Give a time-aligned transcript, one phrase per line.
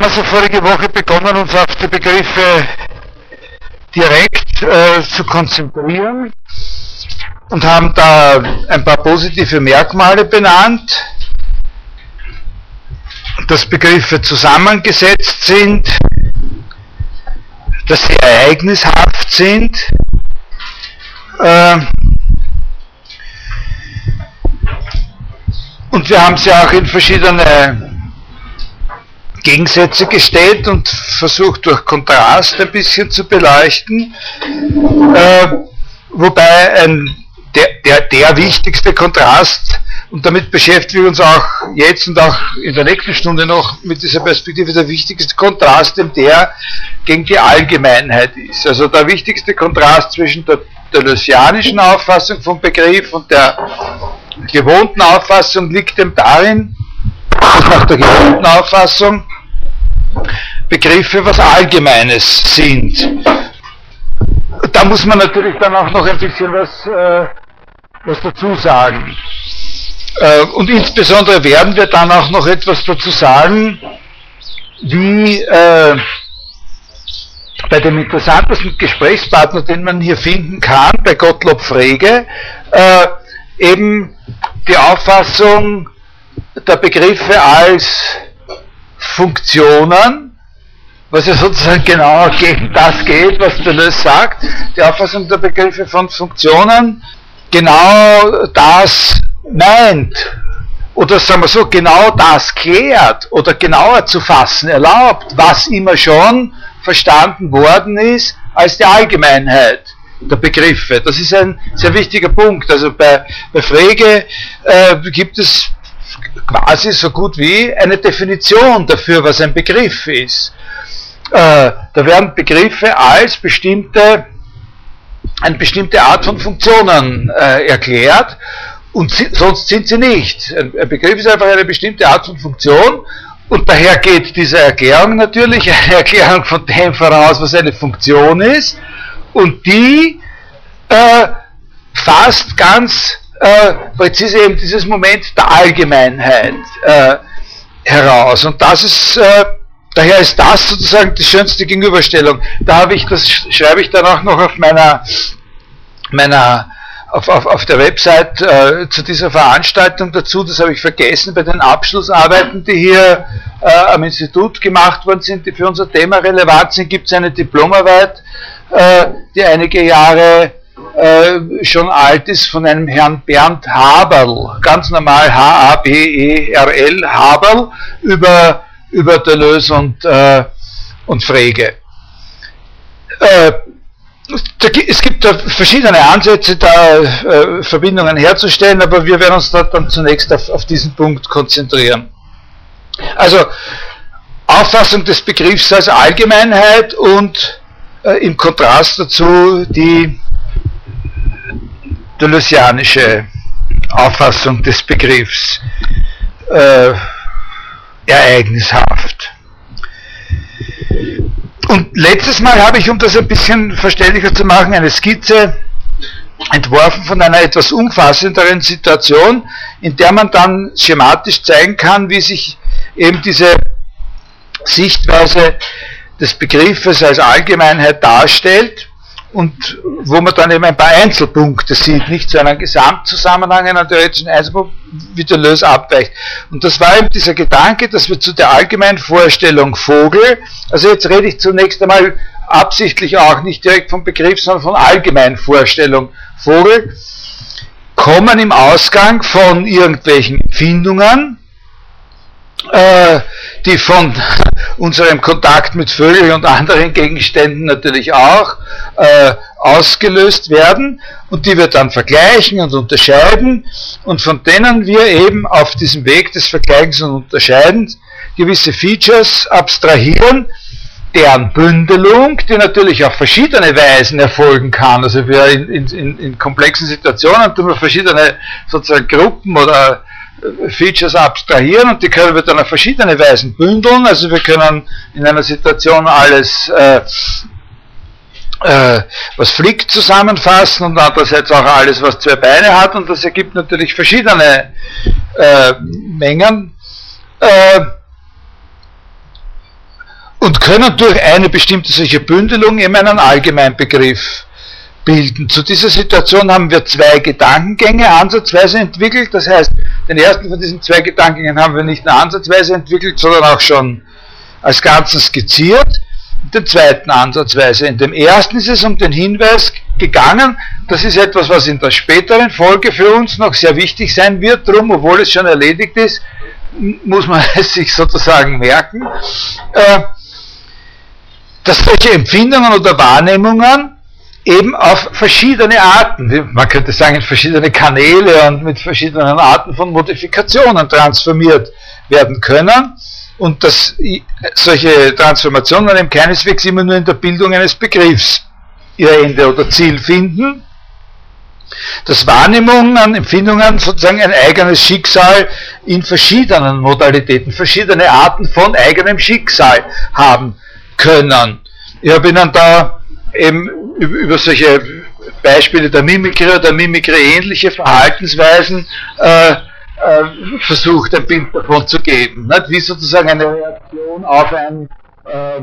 [0.00, 2.66] haben also vorige Woche begonnen, uns auf die Begriffe
[3.94, 6.32] direkt äh, zu konzentrieren
[7.50, 11.04] und haben da ein paar positive Merkmale benannt,
[13.48, 15.88] dass Begriffe zusammengesetzt sind,
[17.86, 19.76] dass sie ereignishaft sind,
[21.40, 21.78] äh,
[25.90, 27.89] und wir haben sie auch in verschiedene
[29.42, 34.14] Gegensätze gestellt und versucht durch Kontrast ein bisschen zu beleuchten,
[35.14, 35.46] äh,
[36.10, 39.80] wobei ein, der, der, der wichtigste Kontrast,
[40.10, 41.44] und damit beschäftigen wir uns auch
[41.76, 46.12] jetzt und auch in der nächsten Stunde noch mit dieser Perspektive, der wichtigste Kontrast, dem
[46.12, 46.52] der
[47.04, 48.66] gegen die Allgemeinheit ist.
[48.66, 50.58] Also der wichtigste Kontrast zwischen der
[50.92, 53.56] deleuzianischen Auffassung vom Begriff und der
[54.52, 56.74] gewohnten Auffassung liegt dem darin,
[57.30, 59.24] dass nach der gewohnten Auffassung
[60.68, 63.24] Begriffe was Allgemeines sind.
[64.72, 67.26] Da muss man natürlich dann auch noch ein bisschen was, äh,
[68.04, 69.16] was dazu sagen.
[70.20, 73.80] Äh, und insbesondere werden wir dann auch noch etwas dazu sagen,
[74.82, 75.96] wie äh,
[77.68, 82.26] bei dem interessantesten Gesprächspartner, den man hier finden kann, bei Gottlob Frege,
[82.70, 83.06] äh,
[83.58, 84.16] eben
[84.66, 85.88] die Auffassung
[86.66, 88.16] der Begriffe als
[89.20, 90.34] Funktionen,
[91.10, 96.08] was ja sozusagen genau gegen das geht, was Deleuze sagt, die Auffassung der Begriffe von
[96.08, 97.02] Funktionen,
[97.50, 99.20] genau das
[99.52, 100.16] meint,
[100.94, 106.54] oder sagen wir so, genau das klärt oder genauer zu fassen erlaubt, was immer schon
[106.82, 109.84] verstanden worden ist als die Allgemeinheit
[110.22, 111.02] der Begriffe.
[111.02, 112.70] Das ist ein sehr wichtiger Punkt.
[112.70, 114.24] Also bei, bei Frege
[114.64, 115.70] äh, gibt es
[116.46, 120.52] quasi so gut wie eine Definition dafür, was ein Begriff ist.
[121.30, 124.26] Äh, da werden Begriffe als bestimmte,
[125.40, 128.36] eine bestimmte Art von Funktionen äh, erklärt
[128.92, 130.52] und sonst sind sie nicht.
[130.56, 133.06] Ein, ein Begriff ist einfach eine bestimmte Art von Funktion
[133.48, 138.78] und daher geht diese Erklärung natürlich eine Erklärung von dem voraus, was eine Funktion ist
[139.32, 140.20] und die
[140.88, 141.28] äh,
[141.94, 147.16] fasst ganz äh, präzise eben dieses Moment der Allgemeinheit äh,
[147.84, 148.44] heraus.
[148.44, 149.44] Und das ist, äh,
[149.94, 152.40] daher ist das sozusagen die schönste Gegenüberstellung.
[152.60, 155.02] Da habe ich, das schreibe ich dann auch noch auf meiner,
[156.10, 156.70] meiner
[157.12, 161.42] auf, auf, auf der Website äh, zu dieser Veranstaltung dazu, das habe ich vergessen, bei
[161.42, 163.24] den Abschlussarbeiten, die hier
[163.62, 167.32] äh, am Institut gemacht worden sind, die für unser Thema relevant sind, gibt es eine
[167.32, 168.22] Diplomarbeit,
[168.70, 170.52] äh, die einige Jahre
[171.00, 177.70] äh, schon alt ist von einem Herrn Bernd Haberl, ganz normal H-A-B-E-R-L, Haberl,
[178.02, 180.44] über, über Deleuze und, äh,
[181.06, 181.74] und Frege.
[183.18, 183.52] Äh,
[184.86, 189.88] es gibt da verschiedene Ansätze, da äh, Verbindungen herzustellen, aber wir werden uns da dann
[189.88, 192.10] zunächst auf, auf diesen Punkt konzentrieren.
[193.16, 193.46] Also
[194.46, 197.60] Auffassung des Begriffs als Allgemeinheit und
[198.04, 200.20] äh, im Kontrast dazu die
[202.20, 203.26] deleuzianische
[203.90, 205.60] Auffassung des Begriffs
[206.50, 206.92] äh,
[208.06, 209.32] ereignishaft.
[211.68, 215.56] Und letztes Mal habe ich, um das ein bisschen verständlicher zu machen, eine Skizze
[216.52, 219.48] entworfen von einer etwas umfassenderen Situation,
[219.80, 222.58] in der man dann schematisch zeigen kann, wie sich
[222.96, 223.56] eben diese
[224.64, 225.56] Sichtweise
[226.18, 228.89] des Begriffes als Allgemeinheit darstellt
[229.32, 234.28] und wo man dann eben ein paar Einzelpunkte sieht, nicht zu einem Gesamtzusammenhang, einer theoretischen
[234.28, 234.74] Einzelpunkt,
[235.14, 236.12] wie der Lös abweicht.
[236.50, 240.38] Und das war eben dieser Gedanke, dass wir zu der allgemeinen Vorstellung Vogel,
[240.70, 242.16] also jetzt rede ich zunächst einmal
[242.48, 246.96] absichtlich auch nicht direkt vom Begriff, sondern von allgemeinen Vorstellung Vogel,
[247.94, 251.39] kommen im Ausgang von irgendwelchen Empfindungen, äh,
[253.64, 254.14] die von
[254.78, 258.56] unserem Kontakt mit Vögeln und anderen Gegenständen natürlich auch
[258.96, 263.66] äh, ausgelöst werden und die wir dann vergleichen und unterscheiden
[264.04, 267.98] und von denen wir eben auf diesem Weg des Vergleichens und Unterscheidens
[268.36, 270.46] gewisse Features abstrahieren,
[271.14, 275.02] deren Bündelung, die natürlich auf verschiedene Weisen erfolgen kann.
[275.02, 278.36] Also wir in, in, in komplexen Situationen tun wir verschiedene
[278.68, 280.04] sozusagen Gruppen oder
[280.68, 284.06] Features abstrahieren und die können wir dann auf verschiedene Weisen bündeln.
[284.06, 287.00] Also wir können in einer Situation alles, äh,
[288.62, 289.02] äh,
[289.36, 293.94] was fliegt, zusammenfassen und andererseits auch alles, was zwei Beine hat und das ergibt natürlich
[293.94, 294.72] verschiedene
[295.36, 295.74] äh,
[296.18, 296.74] Mengen.
[297.40, 297.80] Äh,
[300.40, 304.46] und können durch eine bestimmte solche Bündelung eben einen Allgemeinbegriff
[305.04, 305.48] bilden.
[305.48, 309.30] Zu dieser Situation haben wir zwei Gedankengänge ansatzweise entwickelt.
[309.32, 309.70] Das heißt,
[310.08, 314.02] den ersten von diesen zwei Gedankengängen haben wir nicht nur ansatzweise entwickelt, sondern auch schon
[314.62, 316.00] als Ganzes skizziert.
[316.54, 317.86] Den zweiten ansatzweise.
[317.86, 320.56] In dem ersten ist es um den Hinweis gegangen,
[320.88, 324.66] das ist etwas, was in der späteren Folge für uns noch sehr wichtig sein wird.
[324.66, 326.22] Drum, obwohl es schon erledigt ist,
[327.04, 329.06] muss man es sich sozusagen merken,
[329.74, 330.00] äh,
[331.62, 333.99] dass solche Empfindungen oder Wahrnehmungen
[334.44, 340.88] eben auf verschiedene Arten, man könnte sagen verschiedene Kanäle und mit verschiedenen Arten von Modifikationen
[340.88, 341.70] transformiert
[342.08, 342.96] werden können.
[343.38, 343.96] Und dass
[344.54, 348.42] solche Transformationen eben keineswegs immer nur in der Bildung eines Begriffs
[348.98, 350.62] ihr Ende oder Ziel finden,
[352.04, 355.48] dass Wahrnehmungen, Empfindungen sozusagen ein eigenes Schicksal
[355.86, 360.56] in verschiedenen Modalitäten, verschiedene Arten von eigenem Schicksal haben
[360.98, 361.60] können.
[362.02, 362.99] Ich habe Ihnen da
[363.34, 363.68] eben
[363.98, 365.02] über solche
[365.42, 368.86] Beispiele der Mimikry oder Mimikry-ähnliche Verhaltensweisen
[369.18, 369.56] äh, äh,
[370.60, 372.46] versucht, ein Bild davon zu geben.
[372.46, 372.68] Nicht?
[372.68, 374.88] Wie sozusagen eine Reaktion auf ein
[375.26, 375.62] äh,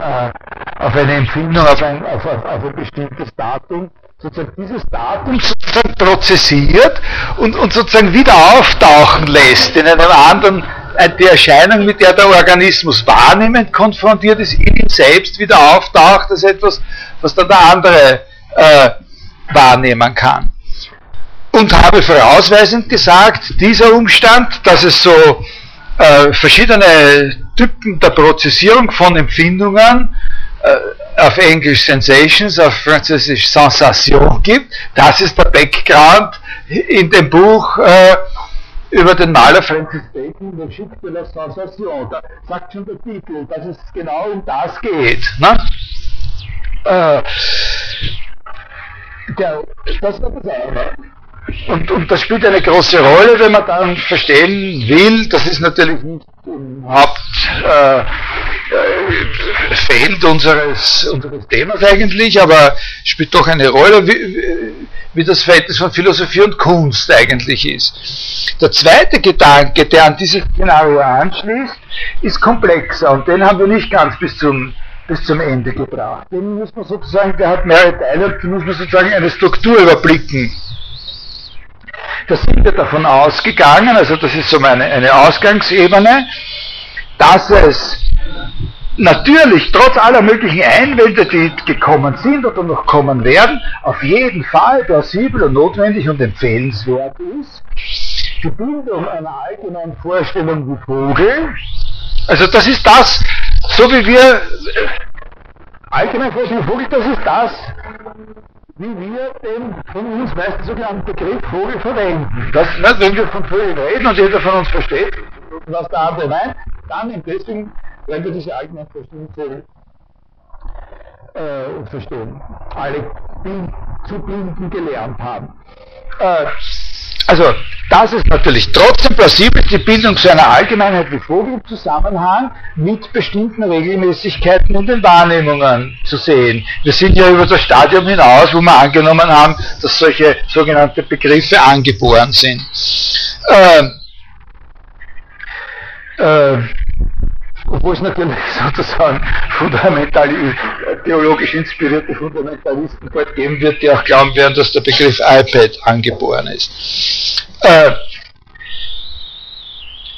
[0.00, 0.30] äh,
[0.78, 5.94] auf eine Empfindung, auf ein, auf, auf, auf ein bestimmtes Datum, sozusagen dieses Datum sozusagen
[5.94, 7.00] prozessiert
[7.38, 10.62] und, und sozusagen wieder auftauchen lässt in einem anderen
[11.06, 16.42] die Erscheinung, mit der der Organismus wahrnehmend konfrontiert ist, in ihm selbst wieder auftaucht, als
[16.42, 16.80] etwas,
[17.20, 18.22] was dann der andere
[18.56, 18.90] äh,
[19.52, 20.50] wahrnehmen kann.
[21.52, 25.44] Und habe vorausweisend gesagt, dieser Umstand, dass es so
[25.98, 30.14] äh, verschiedene Typen der Prozessierung von Empfindungen
[30.62, 37.78] äh, auf Englisch Sensations, auf Französisch Sensation gibt, das ist der Background in dem Buch
[37.78, 38.16] äh,
[38.90, 42.08] über den Maler Francis Bacon, der Schick de la Sensation.
[42.10, 45.24] Da sagt schon der Titel, dass es genau um das geht.
[45.38, 45.58] Ne?
[46.84, 47.22] Äh,
[49.38, 49.62] der,
[50.00, 50.92] das war das eine.
[51.68, 56.02] Und, und das spielt eine große Rolle, wenn man dann verstehen will, das ist natürlich
[56.02, 58.04] nicht im Hauptfeld äh,
[60.24, 66.42] unseres, unseres Themas eigentlich, aber spielt doch eine Rolle, wie, wie das Verhältnis von Philosophie
[66.42, 68.54] und Kunst eigentlich ist.
[68.60, 71.76] Der zweite Gedanke, der an dieses Szenario anschließt,
[72.22, 74.74] ist komplexer und den haben wir nicht ganz bis zum
[75.08, 76.26] bis zum Ende gebracht.
[76.30, 80.52] Den muss man sozusagen, der hat mehrere Teile, den muss man sozusagen eine Struktur überblicken.
[82.28, 86.28] Da sind wir davon ausgegangen, also das ist so eine, eine Ausgangsebene,
[87.18, 88.04] dass es
[88.96, 94.84] natürlich trotz aller möglichen Einwände, die gekommen sind oder noch kommen werden, auf jeden Fall
[94.84, 97.62] plausibel und notwendig und empfehlenswert ist,
[98.42, 101.54] die Bildung einer allgemeinen Vorstellung wie Vogel,
[102.26, 103.24] also das ist das,
[103.76, 104.88] so wie wir äh,
[105.90, 107.52] allgemein Vorstellung Vogel, das ist das,
[108.76, 112.50] wie wir den von uns meistens sogenannten Begriff Vogel verwenden.
[112.52, 115.16] Das, ne, wenn wir von Vögeln reden und jeder von uns versteht,
[115.66, 116.54] was der andere meint,
[116.88, 117.72] dann deswegen
[118.06, 119.64] werden wir diese allgemein Vorstellung Vogel
[121.34, 122.40] äh, verstehen.
[122.74, 123.10] Alle
[124.08, 125.52] zu blinden gelernt haben.
[126.18, 126.46] Äh,
[127.26, 127.54] also,
[127.90, 133.12] das ist natürlich trotzdem plausibel, die Bildung zu einer Allgemeinheit wie Vogel im Zusammenhang mit
[133.12, 136.66] bestimmten Regelmäßigkeiten in den Wahrnehmungen zu sehen.
[136.84, 141.60] Wir sind ja über das Stadium hinaus, wo wir angenommen haben, dass solche sogenannte Begriffe
[141.60, 142.62] angeboren sind.
[143.48, 143.82] Äh,
[146.18, 146.62] äh,
[147.70, 149.20] obwohl es natürlich sozusagen
[149.58, 150.28] fundamental,
[151.04, 156.46] theologisch inspirierte Fundamentalisten bald geben wird, die auch glauben werden, dass der Begriff iPad angeboren
[156.48, 157.46] ist.
[157.62, 157.90] Äh,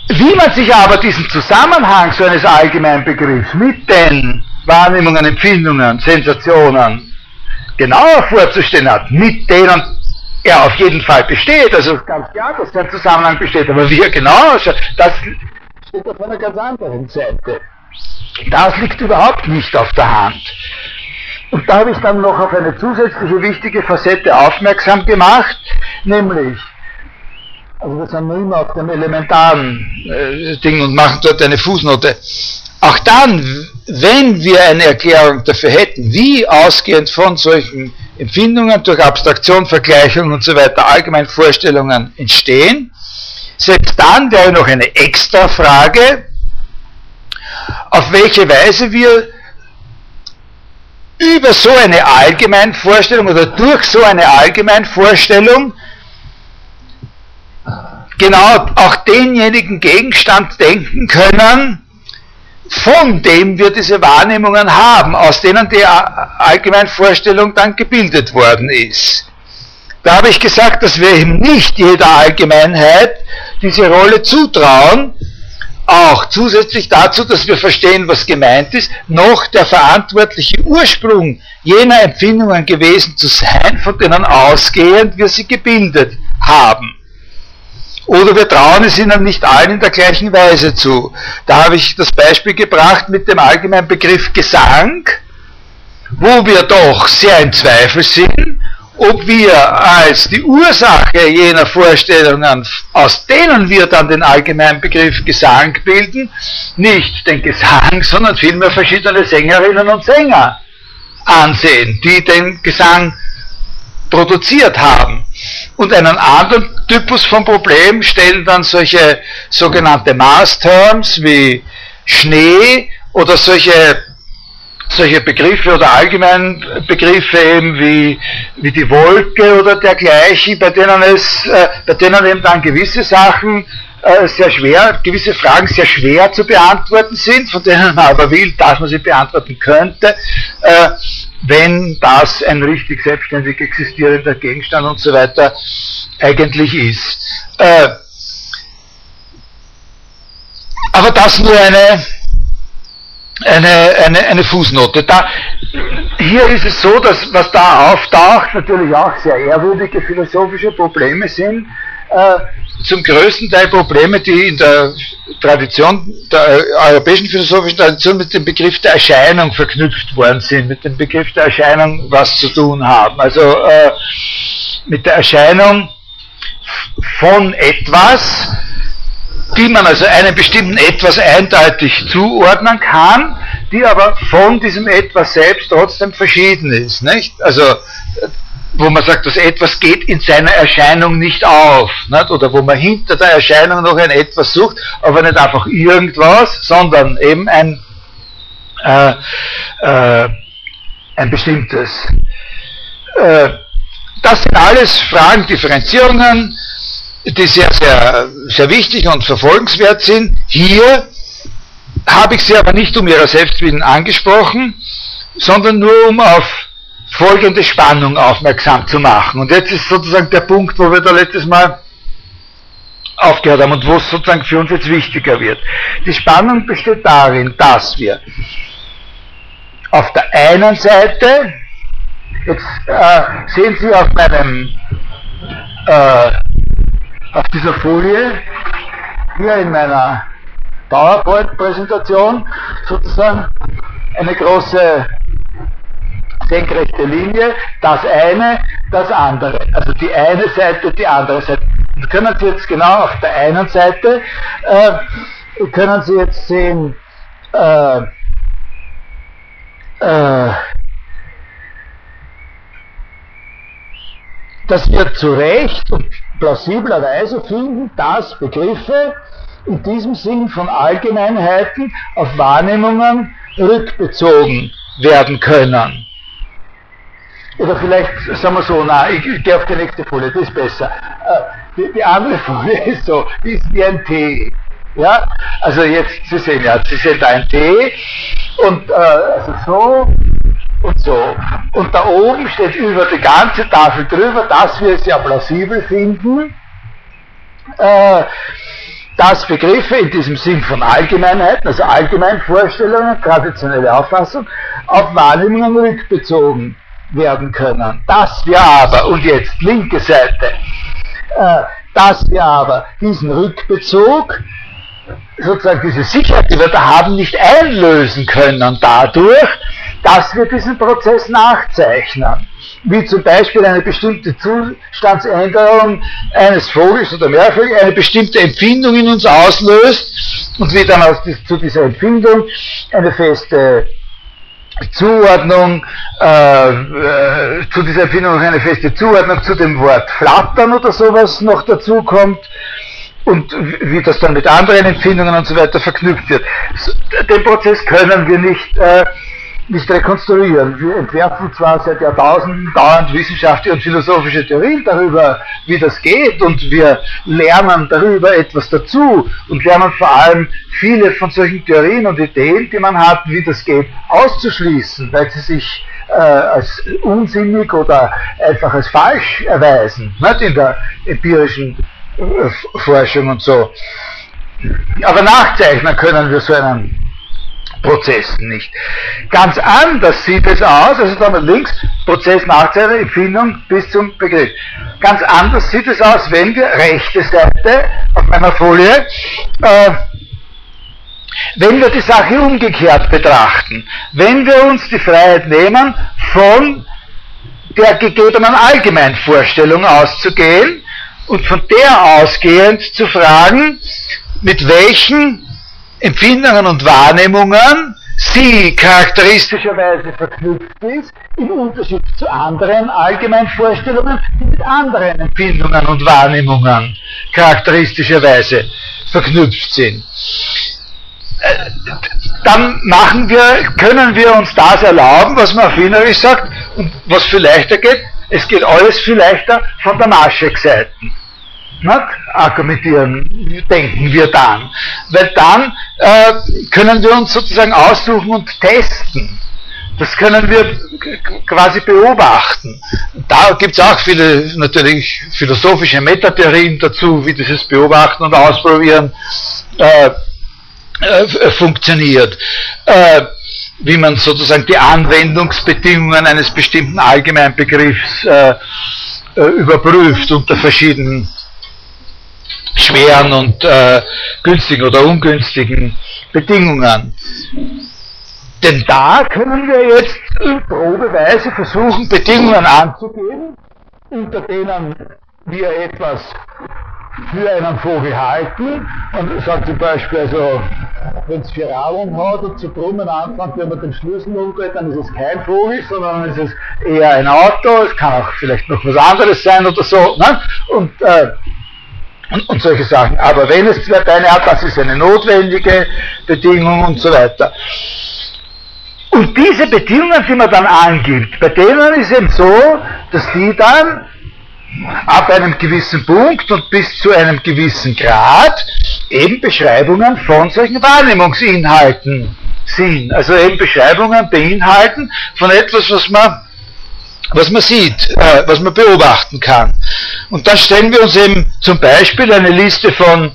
[0.08, 7.14] wie man sich aber diesen Zusammenhang so eines allgemeinen Begriffs mit den Wahrnehmungen, Empfindungen, Sensationen
[7.76, 9.82] genauer vorzustellen hat, mit denen
[10.42, 14.10] er auf jeden Fall besteht, also ganz klar, dass der Zusammenhang besteht, aber wie er
[14.10, 15.12] genau ausschaut, das
[15.90, 17.60] steht auf einer ganz anderen Seite.
[18.50, 20.40] Das liegt überhaupt nicht auf der Hand.
[21.50, 25.58] Und da habe ich dann noch auf eine zusätzliche wichtige Facette aufmerksam gemacht,
[26.04, 26.56] nämlich,
[27.80, 32.16] also wir sind nur immer auf dem elementaren äh, Ding und machen dort eine Fußnote.
[32.82, 33.44] Auch dann,
[33.88, 40.44] wenn wir eine Erklärung dafür hätten, wie ausgehend von solchen Empfindungen durch Abstraktion, Vergleichung und
[40.44, 42.92] so weiter allgemein Vorstellungen entstehen,
[43.60, 46.24] selbst dann wäre noch eine extra Frage,
[47.90, 49.28] auf welche Weise wir
[51.18, 55.74] über so eine Allgemeinvorstellung oder durch so eine Allgemeinvorstellung
[58.16, 61.86] genau auch denjenigen Gegenstand denken können,
[62.68, 69.29] von dem wir diese Wahrnehmungen haben, aus denen die Allgemeinvorstellung dann gebildet worden ist.
[70.02, 73.16] Da habe ich gesagt, dass wir eben nicht jeder Allgemeinheit
[73.60, 75.12] diese Rolle zutrauen,
[75.86, 82.64] auch zusätzlich dazu, dass wir verstehen, was gemeint ist, noch der verantwortliche Ursprung jener Empfindungen
[82.64, 86.94] gewesen zu sein, von denen ausgehend wir sie gebildet haben.
[88.06, 91.12] Oder wir trauen es ihnen nicht allen in der gleichen Weise zu.
[91.46, 95.08] Da habe ich das Beispiel gebracht mit dem allgemeinen Begriff Gesang,
[96.10, 98.59] wo wir doch sehr in Zweifel sind,
[99.00, 105.78] ob wir als die Ursache jener Vorstellungen, aus denen wir dann den allgemeinen Begriff Gesang
[105.84, 106.30] bilden,
[106.76, 110.60] nicht den Gesang, sondern vielmehr verschiedene Sängerinnen und Sänger
[111.24, 113.14] ansehen, die den Gesang
[114.10, 115.24] produziert haben.
[115.76, 121.64] Und einen anderen Typus von Problem stellen dann solche sogenannte Maß-Terms wie
[122.04, 124.09] Schnee oder solche
[124.90, 128.20] solche Begriffe oder allgemein Begriffe eben wie,
[128.56, 133.64] wie die Wolke oder dergleichen, bei denen es, äh, bei denen eben dann gewisse Sachen
[134.02, 138.52] äh, sehr schwer, gewisse Fragen sehr schwer zu beantworten sind, von denen man aber will,
[138.52, 140.16] dass man sie beantworten könnte,
[140.62, 140.88] äh,
[141.42, 145.54] wenn das ein richtig selbstständig existierender Gegenstand und so weiter
[146.18, 147.18] eigentlich ist.
[147.58, 147.88] Äh,
[150.92, 152.04] aber das nur eine,
[153.44, 153.68] eine,
[154.06, 155.02] eine, eine Fußnote.
[155.04, 155.28] Da,
[156.18, 161.66] hier ist es so, dass was da auftaucht, natürlich auch sehr ehrwürdige philosophische Probleme sind,
[162.10, 162.38] äh,
[162.84, 164.94] zum größten Teil Probleme, die in der
[165.40, 170.96] Tradition, der europäischen philosophischen Tradition mit dem Begriff der Erscheinung verknüpft worden sind, mit dem
[170.96, 173.20] Begriff der Erscheinung was zu tun haben.
[173.20, 173.90] Also äh,
[174.86, 175.88] mit der Erscheinung
[177.18, 178.48] von etwas,
[179.56, 183.36] die man also einem bestimmten etwas eindeutig zuordnen kann,
[183.72, 187.02] die aber von diesem etwas selbst trotzdem verschieden ist.
[187.02, 187.40] Nicht?
[187.42, 187.62] Also
[188.74, 192.30] wo man sagt, das etwas geht in seiner Erscheinung nicht auf, nicht?
[192.30, 197.18] oder wo man hinter der Erscheinung noch ein etwas sucht, aber nicht einfach irgendwas, sondern
[197.18, 197.80] eben ein,
[198.84, 199.12] äh,
[199.82, 200.28] äh,
[201.16, 201.90] ein bestimmtes.
[203.20, 203.50] Äh,
[204.22, 206.56] das sind alles Fragen, Differenzierungen,
[207.24, 210.38] die sehr, sehr, sehr wichtig und verfolgenswert sind.
[210.48, 211.08] Hier
[212.06, 214.74] habe ich sie aber nicht um ihrer selbst angesprochen,
[215.36, 216.68] sondern nur um auf
[217.10, 219.40] folgende Spannung aufmerksam zu machen.
[219.40, 221.80] Und jetzt ist sozusagen der Punkt, wo wir da letztes Mal
[223.16, 225.58] aufgehört haben und wo es sozusagen für uns jetzt wichtiger wird.
[226.06, 228.20] Die Spannung besteht darin, dass wir
[229.90, 231.52] auf der einen Seite,
[232.46, 234.70] jetzt äh, sehen Sie auf meinem
[235.86, 236.30] äh,
[237.32, 238.42] auf dieser Folie,
[239.36, 240.24] hier in meiner
[240.88, 242.46] PowerPoint-Präsentation,
[242.86, 243.46] sozusagen
[244.14, 245.06] eine große
[246.48, 248.58] senkrechte Linie, das eine,
[248.90, 249.58] das andere.
[249.72, 251.62] Also die eine Seite, die andere Seite.
[251.96, 254.20] Das können Sie jetzt genau auf der einen Seite,
[254.62, 256.96] äh, können Sie jetzt sehen,
[257.52, 258.00] äh,
[260.00, 260.52] äh,
[264.66, 266.06] dass wir zu Recht und
[266.40, 269.14] plausiblerweise finden, dass Begriffe
[269.66, 276.06] in diesem Sinn von Allgemeinheiten auf Wahrnehmungen rückbezogen werden können.
[277.58, 280.54] Oder vielleicht sagen wir so, nein, ich, ich gehe auf die nächste Folie, das ist
[280.54, 280.86] besser.
[280.90, 281.40] Äh,
[281.76, 284.52] die, die, andere Folie ist so, ist wie ein T.
[284.94, 285.28] Ja,
[285.60, 287.92] also jetzt, Sie sehen ja, Sie sehen da ein T
[288.66, 290.14] und äh, also so
[290.82, 291.36] und so.
[291.72, 296.54] Und da oben steht über die ganze Tafel drüber, dass wir es ja plausibel finden,
[297.78, 298.22] äh,
[299.16, 304.46] dass Begriffe in diesem Sinn von Allgemeinheiten, also Allgemeinvorstellungen, traditionelle Auffassung,
[304.86, 306.76] auf Wahrnehmungen rückbezogen
[307.12, 308.02] werden können.
[308.06, 310.54] Dass wir aber, und jetzt linke Seite,
[311.36, 311.62] äh,
[311.94, 314.40] dass wir aber diesen Rückbezug,
[315.38, 319.48] sozusagen diese Sicherheit, die wir da haben, nicht einlösen können dadurch,
[320.02, 322.46] dass wir diesen Prozess nachzeichnen.
[322.84, 326.02] Wie zum Beispiel eine bestimmte Zustandsänderung
[326.34, 331.56] eines Vogels oder Meervögel eine bestimmte Empfindung in uns auslöst und wie dann aus, zu
[331.56, 332.46] dieser Empfindung
[332.92, 333.86] eine feste
[334.92, 335.84] Zuordnung
[336.20, 341.62] äh, äh, zu dieser Empfindung eine feste Zuordnung zu dem Wort flattern oder sowas noch
[341.62, 342.38] dazu kommt
[343.24, 346.42] und wie das dann mit anderen Empfindungen und so weiter verknüpft wird.
[347.28, 349.04] Den Prozess können wir nicht, äh,
[349.70, 350.78] nicht rekonstruieren.
[350.80, 356.60] Wir entwerfen zwar seit Jahrtausenden dauernd wissenschaftliche und philosophische Theorien darüber, wie das geht und
[356.70, 360.48] wir lernen darüber etwas dazu und lernen vor allem
[360.80, 365.40] viele von solchen Theorien und Ideen, die man hat, wie das geht, auszuschließen, weil sie
[365.40, 368.12] sich äh, als unsinnig oder
[368.44, 371.76] einfach als falsch erweisen, nicht in der empirischen
[372.18, 373.70] äh, Forschung und so.
[375.04, 376.99] Aber nachzeichnen können wir so einen
[377.82, 378.70] Prozessen nicht.
[379.30, 381.72] Ganz anders sieht es aus, also da mal links,
[382.04, 384.50] Prozess, Nachzeichen, Empfindung bis zum Begriff.
[385.00, 389.06] Ganz anders sieht es aus, wenn wir rechte Seite auf meiner Folie,
[389.62, 389.90] äh,
[391.56, 395.94] wenn wir die Sache umgekehrt betrachten, wenn wir uns die Freiheit nehmen,
[396.32, 396.84] von
[397.76, 400.82] der gegebenen Allgemeinvorstellung auszugehen
[401.28, 403.78] und von der ausgehend zu fragen,
[404.42, 405.46] mit welchen
[406.00, 415.20] Empfindungen und Wahrnehmungen sie charakteristischerweise verknüpft ist, im Unterschied zu anderen Allgemeinvorstellungen, die mit anderen
[415.20, 416.96] Empfindungen und Wahrnehmungen
[417.32, 418.64] charakteristischerweise
[419.10, 420.04] verknüpft sind.
[421.40, 421.70] Äh,
[422.44, 427.24] dann machen wir, können wir uns das erlauben, was man auf Wienerisch sagt, und was
[427.24, 430.90] viel leichter geht, es geht alles viel leichter von der Maschek-Seite
[431.82, 434.70] nicht, argumentieren, denken wir dann.
[435.10, 436.32] Weil dann äh,
[436.70, 439.38] können wir uns sozusagen aussuchen und testen.
[439.98, 440.78] Das können wir
[441.46, 442.80] quasi beobachten.
[443.28, 449.12] Da gibt es auch viele natürlich philosophische Metatheorien dazu, wie dieses Beobachten und Ausprobieren
[449.76, 450.10] äh,
[451.00, 452.38] äh, funktioniert.
[452.86, 453.22] Äh,
[453.80, 458.54] wie man sozusagen die Anwendungsbedingungen eines bestimmten Allgemeinbegriffs äh,
[459.36, 461.28] äh, überprüft unter verschiedenen
[462.74, 464.02] schweren und äh,
[464.42, 465.96] günstigen oder ungünstigen
[466.32, 467.14] Bedingungen.
[468.62, 473.56] Denn da können wir jetzt in Probeweise versuchen, Bedingungen anzugeben,
[474.10, 474.94] unter denen
[475.46, 476.20] wir etwas
[477.32, 478.86] für einen Vogel halten
[479.18, 480.60] und sagt zum Beispiel, also
[481.26, 484.90] wenn es vier Radeln hat und zu brummen anfängt, wenn man den Schlüssel umdreht, dann
[484.90, 486.50] ist es kein Vogel, sondern ist es
[486.86, 490.16] eher ein Auto, es kann auch vielleicht noch was anderes sein oder so.
[490.16, 490.40] Ne?
[490.68, 491.28] Und äh,
[492.48, 493.18] und, solche Sachen.
[493.18, 495.86] Aber wenn es Beine hat, das ist eine notwendige
[496.26, 497.52] Bedingung und so weiter.
[499.10, 504.06] Und diese Bedingungen, die man dann angibt, bei denen ist eben so, dass die dann
[505.06, 508.64] ab einem gewissen Punkt und bis zu einem gewissen Grad
[509.08, 513.12] eben Beschreibungen von solchen Wahrnehmungsinhalten sind.
[513.12, 516.40] Also eben Beschreibungen beinhalten von etwas, was man
[517.32, 519.72] was man sieht, äh, was man beobachten kann.
[520.30, 523.32] Und dann stellen wir uns eben zum Beispiel eine Liste von,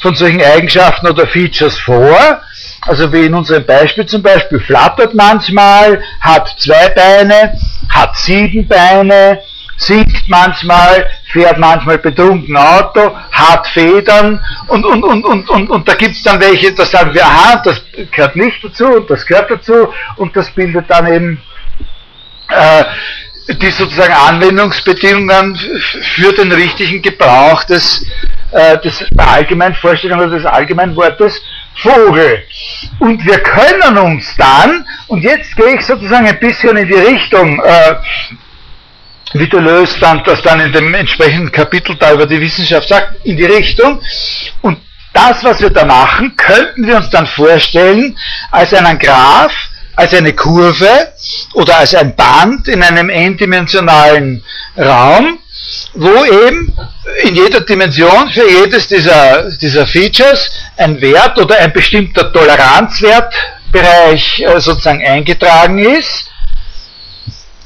[0.00, 2.40] von solchen Eigenschaften oder Features vor.
[2.82, 7.56] Also wie in unserem Beispiel zum Beispiel flattert manchmal, hat zwei Beine,
[7.88, 9.40] hat sieben Beine,
[9.76, 15.94] singt manchmal, fährt manchmal betrunken Auto, hat Federn und, und, und, und, und, und da
[15.94, 19.50] gibt es dann welche, da sagen wir, aha, das gehört nicht dazu und das gehört
[19.50, 21.42] dazu und das bildet dann eben
[22.48, 22.84] äh,
[23.48, 25.56] die sozusagen Anwendungsbedingungen
[26.16, 28.06] für den richtigen Gebrauch des,
[28.52, 31.42] äh, des Allgemeinvorstellung oder des Allgemeinwortes
[31.76, 32.44] Vogel.
[32.98, 37.60] Und wir können uns dann, und jetzt gehe ich sozusagen ein bisschen in die Richtung,
[37.60, 37.94] äh,
[39.34, 43.36] wie löst dann das dann in dem entsprechenden Kapitel da über die Wissenschaft sagt, in
[43.36, 44.00] die Richtung.
[44.60, 44.78] Und
[45.12, 48.16] das, was wir da machen, könnten wir uns dann vorstellen
[48.50, 49.52] als einen Graph,
[50.02, 51.12] als eine Kurve
[51.54, 54.42] oder als ein Band in einem n-dimensionalen
[54.76, 55.38] Raum,
[55.94, 56.76] wo eben
[57.22, 64.60] in jeder Dimension für jedes dieser, dieser Features ein Wert oder ein bestimmter Toleranzwertbereich äh,
[64.60, 66.28] sozusagen eingetragen ist.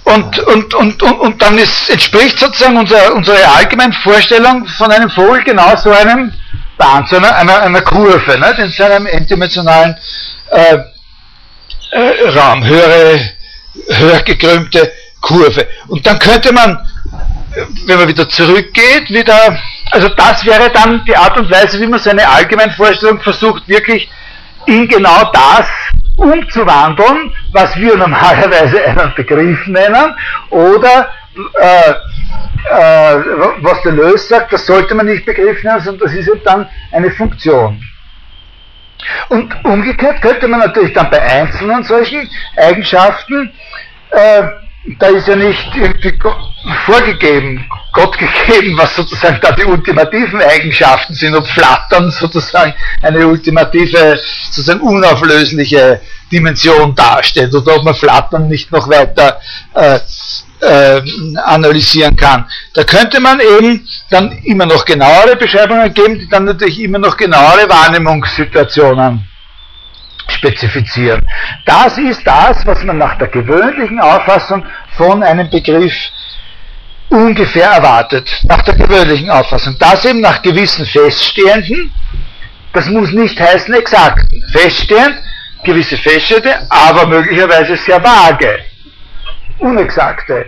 [0.05, 5.09] Und, und, und, und, und dann ist, entspricht sozusagen unser, unsere allgemeine Vorstellung von einem
[5.09, 6.35] Vogel genau so einem
[6.77, 8.59] Band, so einer, einer, einer Kurve, nicht?
[8.59, 9.96] in seinem n-dimensionalen
[10.51, 10.81] äh,
[11.90, 13.20] äh, Raum, höhere,
[13.88, 15.66] höher gekrümmte Kurve.
[15.88, 16.79] Und dann könnte man,
[17.87, 19.59] wenn man wieder zurückgeht, wieder,
[19.90, 24.09] also das wäre dann die Art und Weise, wie man seine Allgemeinvorstellung versucht, wirklich
[24.66, 25.66] in genau das
[26.16, 30.14] umzuwandeln, was wir normalerweise einen Begriff nennen,
[30.51, 31.09] oder
[31.61, 31.90] äh,
[32.70, 33.22] äh,
[33.61, 37.11] was der Lös sagt, das sollte man nicht Begriff nennen, sondern das ist dann eine
[37.11, 37.81] Funktion.
[39.28, 43.52] Und umgekehrt könnte man natürlich dann bei einzelnen solchen Eigenschaften
[44.11, 44.42] äh,
[44.98, 46.14] da ist ja nicht irgendwie
[46.85, 54.18] vorgegeben, Gott gegeben, was sozusagen da die ultimativen Eigenschaften sind, ob Flattern sozusagen eine ultimative,
[54.50, 59.40] sozusagen unauflösliche Dimension darstellt oder ob man Flattern nicht noch weiter
[59.74, 59.98] äh,
[60.61, 61.01] äh,
[61.45, 62.47] analysieren kann.
[62.75, 67.16] Da könnte man eben dann immer noch genauere Beschreibungen geben, die dann natürlich immer noch
[67.16, 69.29] genauere Wahrnehmungssituationen
[70.29, 71.25] spezifizieren.
[71.64, 74.64] Das ist das, was man nach der gewöhnlichen Auffassung
[74.97, 75.95] von einem Begriff
[77.09, 79.77] ungefähr erwartet, nach der gewöhnlichen Auffassung.
[79.79, 81.92] Das eben nach gewissen Feststehenden,
[82.73, 85.16] das muss nicht heißen exakten, feststehend,
[85.64, 88.59] gewisse Feststände, aber möglicherweise sehr vage,
[89.59, 90.47] unexakte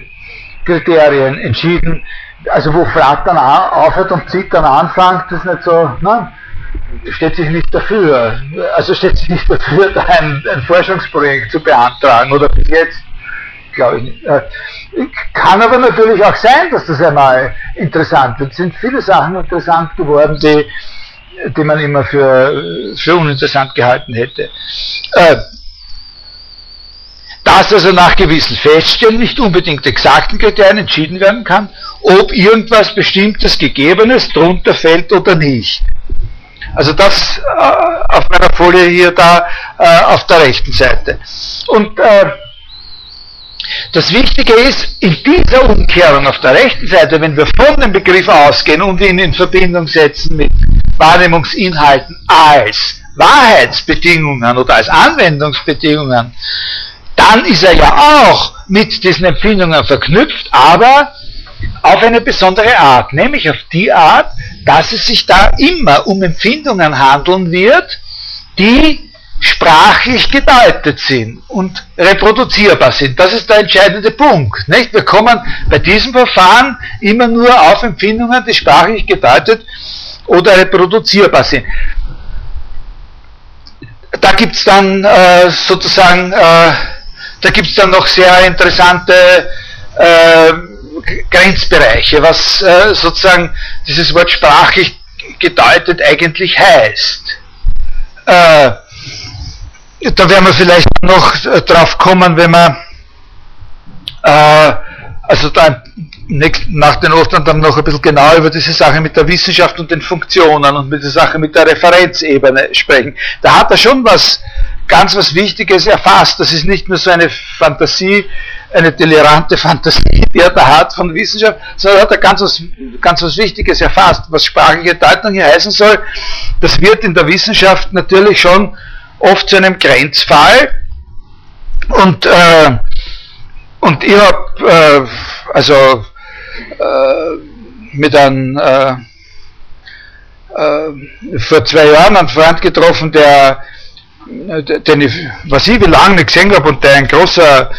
[0.64, 2.02] Kriterien entschieden,
[2.50, 6.32] also wo Flattern aufhört und Zittern anfängt, das ist nicht so, ne?
[7.10, 8.40] steht sich nicht dafür,
[8.76, 13.02] also steht sich nicht dafür, da ein, ein Forschungsprojekt zu beantragen oder bis jetzt,
[13.74, 14.24] glaube ich nicht.
[14.24, 14.42] Äh,
[15.32, 18.50] kann aber natürlich auch sein, dass das einmal interessant wird.
[18.50, 20.66] Es sind viele Sachen interessant geworden, die,
[21.56, 24.50] die man immer für, für uninteressant gehalten hätte.
[25.14, 25.36] Äh,
[27.58, 31.68] dass also nach gewissen Feststellen nicht unbedingt exakten Kriterien entschieden werden kann,
[32.02, 35.82] ob irgendwas Bestimmtes Gegebenes drunter fällt oder nicht.
[36.76, 39.44] Also das äh, auf meiner Folie hier da
[39.76, 41.18] äh, auf der rechten Seite.
[41.66, 42.26] Und äh,
[43.92, 48.28] das Wichtige ist, in dieser Umkehrung auf der rechten Seite, wenn wir von dem Begriff
[48.28, 50.52] ausgehen und ihn in Verbindung setzen mit
[50.96, 56.32] Wahrnehmungsinhalten als Wahrheitsbedingungen oder als Anwendungsbedingungen,
[57.18, 61.12] dann ist er ja auch mit diesen Empfindungen verknüpft, aber
[61.82, 64.32] auf eine besondere Art, nämlich auf die Art,
[64.64, 67.98] dass es sich da immer um Empfindungen handeln wird,
[68.56, 73.18] die sprachlich gedeutet sind und reproduzierbar sind.
[73.18, 74.68] Das ist der entscheidende Punkt.
[74.68, 74.92] Nicht?
[74.92, 79.64] Wir kommen bei diesem Verfahren immer nur auf Empfindungen, die sprachlich gedeutet
[80.26, 81.64] oder reproduzierbar sind.
[84.20, 86.72] Da gibt es dann äh, sozusagen, äh,
[87.40, 89.48] da gibt es dann noch sehr interessante
[89.96, 90.52] äh,
[91.30, 93.54] Grenzbereiche, was äh, sozusagen
[93.86, 94.98] dieses Wort sprachlich
[95.38, 97.22] gedeutet eigentlich heißt.
[98.26, 98.70] Äh,
[100.14, 102.76] da werden wir vielleicht noch äh, drauf kommen, wenn wir
[104.22, 104.72] äh,
[105.22, 105.82] also da
[106.68, 109.90] nach den Ostern dann noch ein bisschen genauer über diese Sache mit der Wissenschaft und
[109.90, 113.16] den Funktionen und mit der Sache mit der Referenzebene sprechen.
[113.42, 114.40] Da hat er schon was
[114.88, 116.40] ganz was Wichtiges erfasst.
[116.40, 118.24] Das ist nicht nur so eine Fantasie,
[118.72, 122.62] eine delirante Fantasie, die er da hat von Wissenschaft, sondern hat er ganz was,
[123.00, 124.24] ganz was Wichtiges erfasst.
[124.30, 125.98] Was sprachliche Deutung hier heißen soll,
[126.60, 128.76] das wird in der Wissenschaft natürlich schon
[129.20, 130.72] oft zu einem Grenzfall.
[131.88, 132.78] Und, äh,
[133.80, 135.06] und ich habe äh,
[135.54, 136.04] also
[136.78, 137.36] äh,
[137.92, 138.92] mit einem äh,
[140.54, 143.62] äh, vor zwei Jahren einen Freund getroffen, der
[144.28, 145.12] den ich,
[145.44, 147.70] was ich wie lange nicht gesehen habe und der ein großer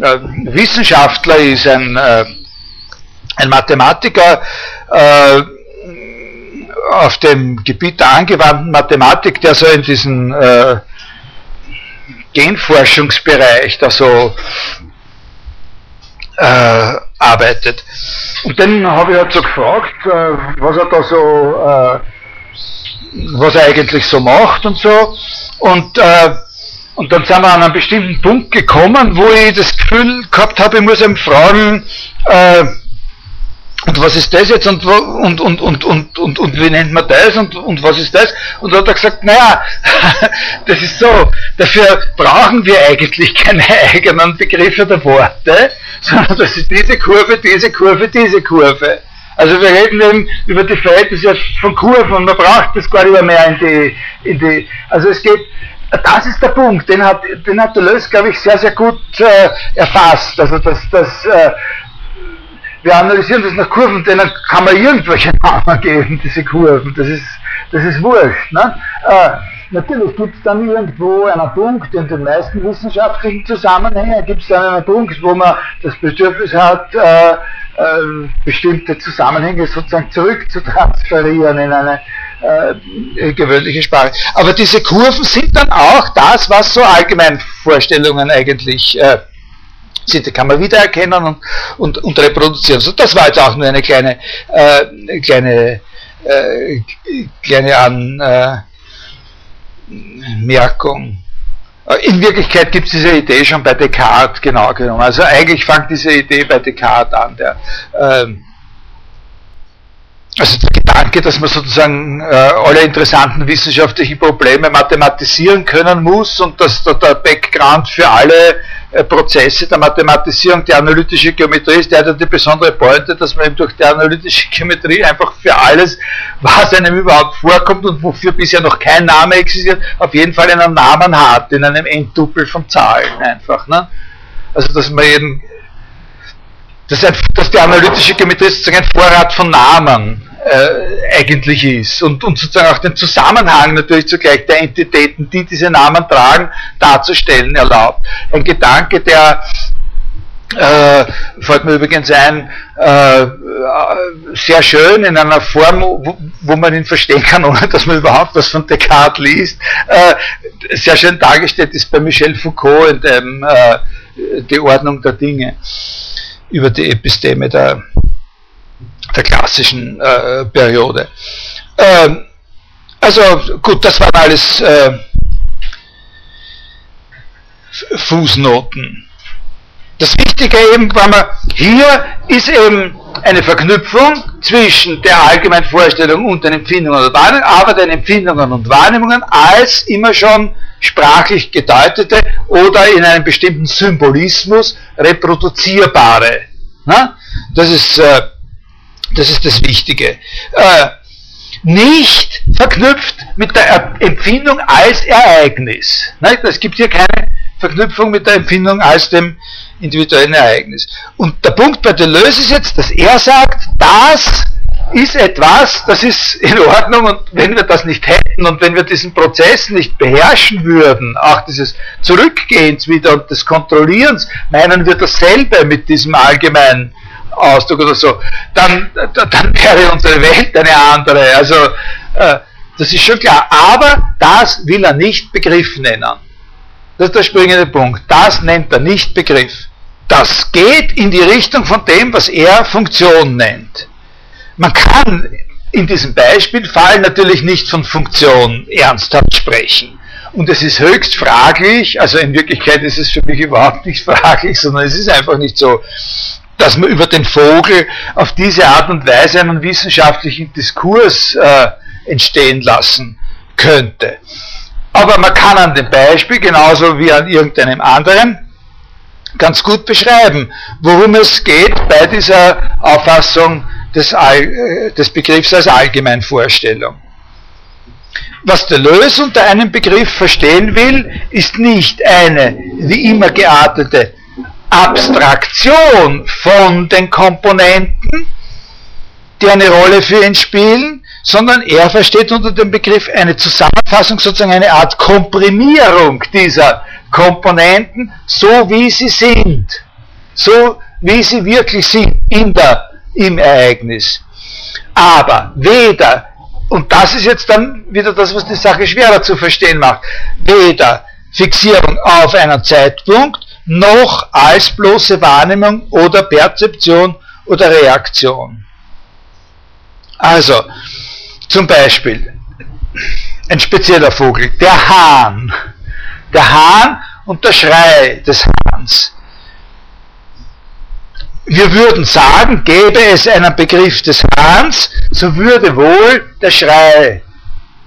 [0.00, 2.24] äh, Wissenschaftler ist, ein, äh,
[3.36, 4.42] ein Mathematiker
[4.92, 5.42] äh,
[6.92, 10.76] auf dem Gebiet der angewandten Mathematik, der so in diesem äh,
[12.32, 14.34] Genforschungsbereich da so
[16.36, 17.84] äh, arbeitet.
[18.44, 22.00] Und dann habe ich halt so gefragt, äh, was er da so,
[23.38, 25.16] was er eigentlich so macht und so.
[25.58, 26.30] Und, äh,
[26.94, 30.78] und dann sind wir an einen bestimmten Punkt gekommen, wo ich das Gefühl gehabt habe,
[30.78, 31.84] ich muss ihm fragen,
[32.26, 32.64] äh,
[33.86, 37.06] und was ist das jetzt und, und, und, und, und, und, und wie nennt man
[37.06, 38.34] das und, und was ist das?
[38.60, 39.62] Und dann hat er gesagt, naja,
[40.66, 43.62] das ist so, dafür brauchen wir eigentlich keine
[43.94, 49.00] eigenen Begriffe der Worte, sondern das ist diese Kurve, diese Kurve, diese Kurve.
[49.38, 53.46] Also wir reden eben über die Verhältnisse von Kurven man braucht das gar nicht mehr
[53.46, 53.96] in die,
[54.28, 55.46] in die, also es geht,
[55.92, 59.48] das ist der Punkt, den hat, den hat Deleuze, glaube ich, sehr, sehr gut äh,
[59.76, 60.40] erfasst.
[60.40, 61.52] Also das, das, äh,
[62.82, 67.28] wir analysieren das nach Kurven, denen kann man irgendwelche Namen geben, diese Kurven, das ist,
[67.70, 68.52] das ist wurscht.
[68.52, 68.74] Ne?
[69.08, 69.30] Äh,
[69.70, 74.74] natürlich gibt es dann irgendwo einen Punkt, in den meisten wissenschaftlichen Zusammenhängen gibt es dann
[74.74, 82.00] einen Punkt, wo man das Bedürfnis hat, äh, äh, bestimmte Zusammenhänge sozusagen zurückzutransferieren in eine
[82.40, 84.12] äh, gewöhnliche Sprache.
[84.34, 89.18] Aber diese Kurven sind dann auch das, was so Allgemeinvorstellungen eigentlich äh,
[90.06, 90.26] sind.
[90.26, 91.38] Die kann man wiedererkennen und,
[91.78, 92.80] und, und reproduzieren.
[92.80, 94.18] So, das war jetzt auch nur eine kleine,
[94.52, 95.80] äh, kleine,
[96.24, 96.80] äh,
[97.42, 98.67] kleine Anmerkung.
[101.86, 105.00] Äh, in Wirklichkeit gibt es diese Idee schon bei Descartes genau genommen.
[105.00, 107.36] Also eigentlich fängt diese Idee bei Descartes an.
[107.36, 107.56] Der,
[107.98, 108.44] ähm,
[110.38, 116.60] also der Gedanke, dass man sozusagen äh, alle interessanten wissenschaftlichen Probleme mathematisieren können muss und
[116.60, 122.18] dass da der Background für alle Prozesse der Mathematisierung die analytische Geometrie ist, der hat
[122.18, 125.98] die besondere Pointe, dass man eben durch die analytische Geometrie einfach für alles,
[126.40, 130.72] was einem überhaupt vorkommt und wofür bisher noch kein Name existiert, auf jeden Fall einen
[130.72, 133.66] Namen hat, in einem Endtupel von Zahlen einfach.
[133.66, 133.88] Ne?
[134.54, 135.42] Also dass man eben
[136.88, 137.00] dass,
[137.34, 142.74] dass die analytische Geometrie sozusagen ein Vorrat von Namen äh, eigentlich ist und, und sozusagen
[142.74, 146.48] auch den Zusammenhang natürlich zugleich der Entitäten, die diese Namen tragen,
[146.78, 148.06] darzustellen erlaubt.
[148.32, 149.42] Ein Gedanke, der
[150.56, 151.04] äh,
[151.40, 153.26] fällt mir übrigens ein, äh,
[154.34, 158.34] sehr schön in einer Form, wo, wo, man ihn verstehen kann, ohne dass man überhaupt
[158.34, 160.14] was von Descartes liest, äh,
[160.76, 163.78] sehr schön dargestellt ist bei Michel Foucault in dem äh,
[164.50, 165.56] Die Ordnung der Dinge
[166.50, 167.82] über die Episteme der
[169.14, 171.08] der klassischen äh, Periode.
[171.76, 172.24] Ähm,
[173.00, 173.22] also
[173.62, 174.98] gut, das waren alles äh,
[177.96, 179.08] Fußnoten.
[179.98, 186.44] Das Wichtige eben, wenn man hier ist eben eine Verknüpfung zwischen der allgemeinen Vorstellung und
[186.44, 192.86] den Empfindungen und Wahrnehmungen, aber den Empfindungen und Wahrnehmungen als immer schon sprachlich gedeutete oder
[192.96, 196.42] in einem bestimmten Symbolismus reproduzierbare.
[196.84, 197.16] Na?
[197.54, 198.20] Das ist äh,
[199.14, 200.18] das ist das Wichtige.
[200.52, 200.86] Äh,
[201.62, 206.12] nicht verknüpft mit der Empfindung als Ereignis.
[206.42, 209.36] Es gibt hier keine Verknüpfung mit der Empfindung als dem
[209.80, 210.86] individuellen Ereignis.
[211.16, 214.44] Und der Punkt bei Deleuze ist jetzt, dass er sagt, das
[214.92, 218.84] ist etwas, das ist in Ordnung und wenn wir das nicht hätten und wenn wir
[218.84, 225.64] diesen Prozess nicht beherrschen würden, auch dieses Zurückgehens wieder und des Kontrollierens, meinen wir dasselbe
[225.66, 226.94] mit diesem allgemeinen
[227.38, 228.20] Ausdruck oder so,
[228.54, 231.36] dann, dann wäre unsere Welt eine andere.
[231.36, 231.54] Also
[232.14, 232.38] äh,
[232.78, 233.46] das ist schon klar.
[233.50, 236.04] Aber das will er nicht Begriff nennen.
[236.96, 238.02] Das ist der springende Punkt.
[238.08, 239.52] Das nennt er nicht Begriff.
[240.08, 243.88] Das geht in die Richtung von dem, was er Funktion nennt.
[244.56, 245.28] Man kann
[245.72, 249.98] in diesem Beispielfall natürlich nicht von Funktion ernsthaft sprechen.
[250.32, 254.58] Und es ist höchst fraglich, also in Wirklichkeit ist es für mich überhaupt nicht fraglich,
[254.58, 255.82] sondern es ist einfach nicht so,
[256.58, 261.68] dass man über den Vogel auf diese Art und Weise einen wissenschaftlichen Diskurs äh,
[262.06, 263.18] entstehen lassen
[263.56, 264.18] könnte.
[264.92, 268.38] Aber man kann an dem Beispiel, genauso wie an irgendeinem anderen,
[269.36, 273.62] ganz gut beschreiben, worum es geht bei dieser Auffassung
[273.94, 276.96] des, äh, des Begriffs als Allgemeinvorstellung.
[278.44, 284.14] Was Deleuze unter einem Begriff verstehen will, ist nicht eine wie immer geartete
[284.70, 288.26] Abstraktion von den Komponenten,
[289.40, 294.52] die eine Rolle für ihn spielen, sondern er versteht unter dem Begriff eine Zusammenfassung, sozusagen
[294.52, 299.66] eine Art Komprimierung dieser Komponenten, so wie sie sind,
[300.34, 304.22] so wie sie wirklich sind in der, im Ereignis.
[304.94, 306.28] Aber weder,
[306.68, 310.02] und das ist jetzt dann wieder das, was die Sache schwerer zu verstehen macht,
[310.40, 318.64] weder Fixierung auf einen Zeitpunkt, noch als bloße Wahrnehmung oder Perzeption oder Reaktion.
[320.18, 320.64] Also,
[321.48, 322.32] zum Beispiel,
[323.48, 325.52] ein spezieller Vogel, der Hahn.
[326.32, 329.14] Der Hahn und der Schrei des Hahns.
[331.46, 337.22] Wir würden sagen, gäbe es einen Begriff des Hahns, so würde wohl der Schrei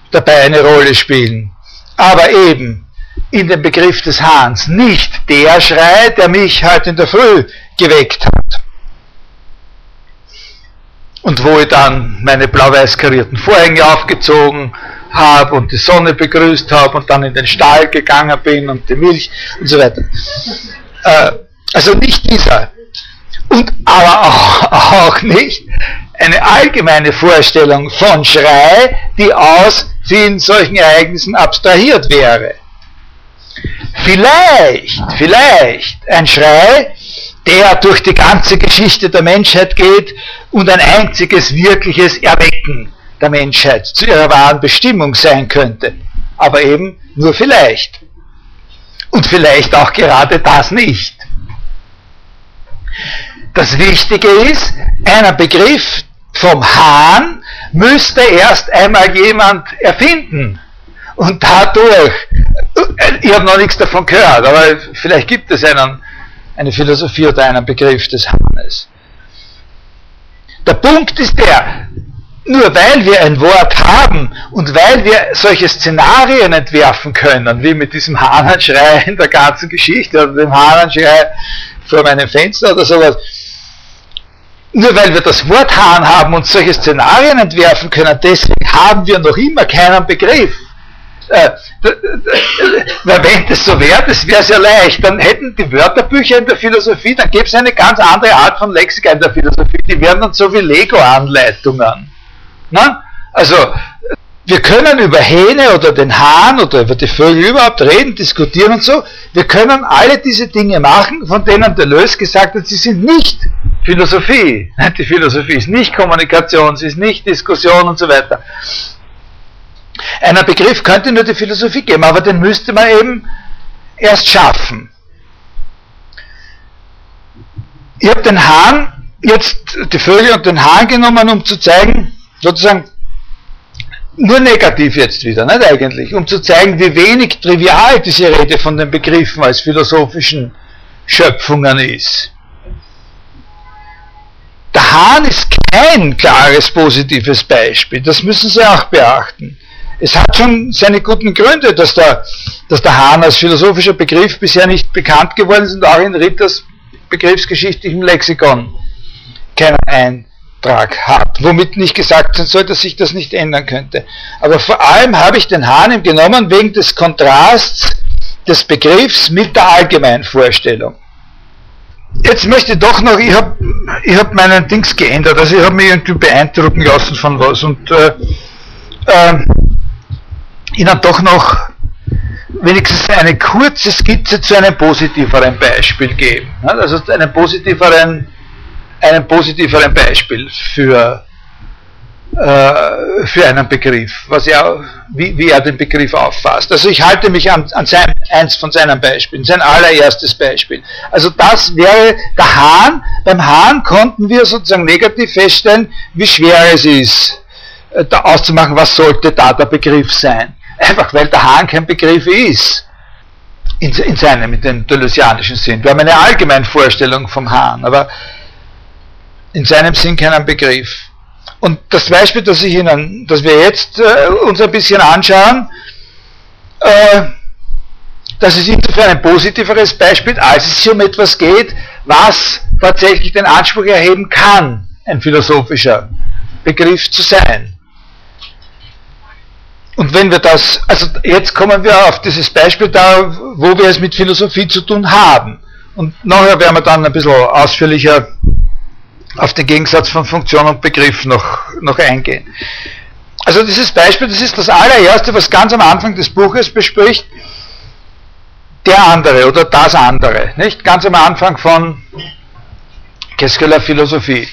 [0.09, 1.51] dabei eine Rolle spielen.
[1.97, 2.87] Aber eben,
[3.31, 7.45] in dem Begriff des Hahns nicht der Schrei, der mich heute in der Früh
[7.77, 8.61] geweckt hat.
[11.21, 14.73] Und wo ich dann meine blau-weiß karierten Vorhänge aufgezogen
[15.11, 18.95] habe und die Sonne begrüßt habe und dann in den Stall gegangen bin und die
[18.95, 20.01] Milch und so weiter.
[21.03, 21.31] Äh,
[21.73, 22.71] also nicht dieser.
[23.49, 24.71] Und aber auch,
[25.09, 25.63] auch nicht
[26.13, 32.55] eine allgemeine Vorstellung von Schrei, die aus vielen solchen Ereignissen abstrahiert wäre.
[34.03, 36.95] Vielleicht, vielleicht ein Schrei,
[37.45, 40.13] der durch die ganze Geschichte der Menschheit geht
[40.51, 45.93] und ein einziges wirkliches Erwecken der Menschheit zu ihrer wahren Bestimmung sein könnte.
[46.37, 47.99] Aber eben nur vielleicht.
[49.11, 51.15] Und vielleicht auch gerade das nicht.
[53.53, 54.73] Das Wichtige ist,
[55.05, 57.43] einer Begriff vom Hahn
[57.73, 60.59] müsste erst einmal jemand erfinden.
[61.15, 62.13] Und dadurch
[63.21, 66.01] ich habe noch nichts davon gehört, aber vielleicht gibt es einen,
[66.57, 68.87] eine Philosophie oder einen Begriff des Hahnes.
[70.65, 71.87] Der Punkt ist der,
[72.45, 77.93] nur weil wir ein Wort haben und weil wir solche Szenarien entwerfen können, wie mit
[77.93, 81.31] diesem Hahnenschrei in der ganzen Geschichte oder dem Hahnenschrei
[81.85, 83.17] vor meinem Fenster oder sowas,
[84.73, 89.19] nur weil wir das Wort Hahn haben und solche Szenarien entwerfen können, deswegen haben wir
[89.19, 90.55] noch immer keinen Begriff.
[91.29, 91.49] Äh,
[93.03, 97.15] wenn das so wäre, das wäre sehr leicht, dann hätten die Wörterbücher in der Philosophie,
[97.15, 100.33] dann gäbe es eine ganz andere Art von Lexika in der Philosophie, die wären dann
[100.33, 102.11] so wie Lego-Anleitungen.
[103.33, 103.55] Also,
[104.45, 108.83] wir können über Hähne oder den Hahn oder über die Vögel überhaupt reden, diskutieren und
[108.83, 109.03] so.
[109.33, 113.39] Wir können alle diese Dinge machen, von denen Deleuze gesagt hat, sie sind nicht
[113.85, 114.73] Philosophie.
[114.97, 118.43] Die Philosophie ist nicht Kommunikation, sie ist nicht Diskussion und so weiter.
[120.21, 123.29] Einer Begriff könnte nur die Philosophie geben, aber den müsste man eben
[123.97, 124.89] erst schaffen.
[127.99, 132.11] Ich habe den Hahn, jetzt die Vögel und den Hahn genommen, um zu zeigen,
[132.41, 132.85] sozusagen,
[134.17, 138.75] nur negativ jetzt wieder, nicht eigentlich, um zu zeigen, wie wenig trivial diese Rede von
[138.75, 140.53] den Begriffen als philosophischen
[141.05, 142.31] Schöpfungen ist.
[144.73, 149.57] Der Hahn ist kein klares positives Beispiel, das müssen Sie auch beachten.
[150.03, 152.23] Es hat schon seine guten Gründe, dass der,
[152.69, 156.63] dass der Hahn als philosophischer Begriff bisher nicht bekannt geworden ist und auch in Ritters
[157.09, 158.73] begriffsgeschichtlichem Lexikon
[159.55, 161.37] keinen Eintrag hat.
[161.43, 164.05] Womit nicht gesagt sein soll, dass sich das nicht ändern könnte.
[164.39, 167.95] Aber vor allem habe ich den Hahn genommen wegen des Kontrasts
[168.47, 170.95] des Begriffs mit der Allgemeinvorstellung.
[172.23, 173.55] Jetzt möchte ich doch noch, ich habe
[174.03, 177.89] ich hab meinen Dings geändert, also ich habe mich irgendwie beeindrucken lassen von was und
[177.91, 178.13] äh,
[179.05, 179.45] äh,
[180.75, 181.71] Ihnen doch noch
[182.61, 186.47] wenigstens eine kurze Skizze zu einem positiveren Beispiel geben.
[186.63, 188.27] Also einem positiveren,
[189.01, 191.23] einem positiveren Beispiel für,
[192.33, 196.71] äh, für einen Begriff, was er, wie, wie, er den Begriff auffasst.
[196.71, 200.83] Also ich halte mich an, an sein, eins von seinen Beispielen, sein allererstes Beispiel.
[201.11, 203.03] Also das wäre der Hahn.
[203.25, 207.41] Beim Hahn konnten wir sozusagen negativ feststellen, wie schwer es ist,
[207.91, 210.55] äh, da auszumachen, was sollte da der Begriff sein.
[210.81, 212.85] Einfach weil der Hahn kein Begriff ist.
[213.79, 215.83] In, in seinem, in dem deleuzianischen Sinn.
[215.83, 218.07] Wir haben eine allgemeine Vorstellung vom Hahn, aber
[219.53, 220.89] in seinem Sinn keinen Begriff.
[221.59, 225.67] Und das Beispiel, das ich Ihnen, das wir jetzt äh, uns ein bisschen anschauen,
[226.79, 227.21] äh,
[228.39, 233.45] das ist insofern ein positiveres Beispiel, als es hier um etwas geht, was tatsächlich den
[233.45, 236.09] Anspruch erheben kann, ein philosophischer
[236.63, 237.73] Begriff zu sein.
[240.01, 243.99] Und wenn wir das, also jetzt kommen wir auf dieses Beispiel da, wo wir es
[243.99, 245.59] mit Philosophie zu tun haben.
[245.93, 248.29] Und nachher werden wir dann ein bisschen ausführlicher
[249.37, 252.51] auf den Gegensatz von Funktion und Begriff noch, noch eingehen.
[253.45, 257.27] Also dieses Beispiel, das ist das allererste, was ganz am Anfang des Buches bespricht,
[258.87, 260.83] der andere oder das andere, nicht?
[260.83, 262.01] Ganz am Anfang von
[263.39, 264.49] la Philosophie.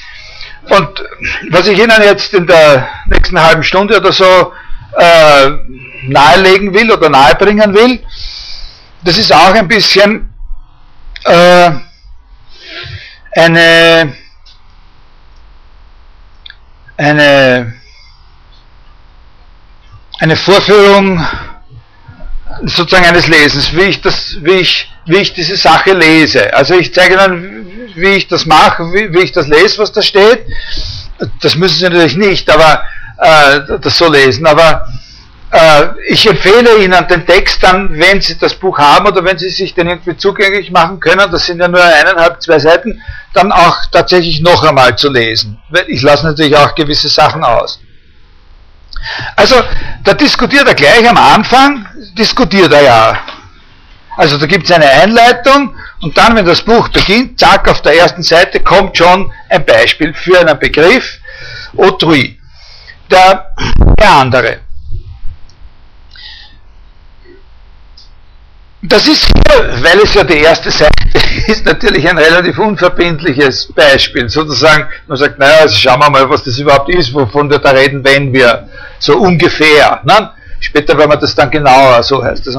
[0.68, 1.02] Und
[1.48, 4.52] was ich Ihnen jetzt in der nächsten halben Stunde oder so
[4.98, 5.50] äh,
[6.08, 8.02] nahelegen will oder nahebringen will.
[9.04, 10.32] Das ist auch ein bisschen
[11.24, 11.70] äh,
[13.32, 14.14] eine,
[16.96, 17.74] eine,
[20.18, 21.24] eine Vorführung
[22.64, 26.52] sozusagen eines Lesens, wie ich, das, wie, ich, wie ich diese Sache lese.
[26.52, 30.02] Also ich zeige dann, wie ich das mache, wie, wie ich das lese, was da
[30.02, 30.44] steht.
[31.40, 32.82] Das müssen Sie natürlich nicht, aber
[33.18, 34.46] äh, das so lesen.
[34.46, 34.88] Aber
[35.50, 39.48] äh, ich empfehle Ihnen den Text dann, wenn Sie das Buch haben oder wenn Sie
[39.48, 43.00] sich den irgendwie zugänglich machen können, das sind ja nur eineinhalb, zwei Seiten,
[43.34, 45.58] dann auch tatsächlich noch einmal zu lesen.
[45.86, 47.80] Ich lasse natürlich auch gewisse Sachen aus.
[49.36, 49.56] Also,
[50.04, 53.18] da diskutiert er gleich am Anfang, diskutiert er ja.
[54.16, 57.94] Also da gibt es eine Einleitung und dann, wenn das Buch beginnt, zack, auf der
[57.94, 61.20] ersten Seite kommt schon ein Beispiel für einen Begriff,
[61.76, 62.37] Autrui
[63.10, 63.54] der,
[63.98, 64.60] der andere.
[68.82, 70.92] Das ist hier, weil es ja die erste Seite
[71.46, 74.28] ist, natürlich ein relativ unverbindliches Beispiel.
[74.28, 77.70] Sozusagen, man sagt, naja, also schauen wir mal, was das überhaupt ist, wovon wir da
[77.70, 78.68] reden, wenn wir
[79.00, 80.00] so ungefähr.
[80.04, 80.30] Ne?
[80.60, 82.56] Später werden wir das dann genauer, so heißt das.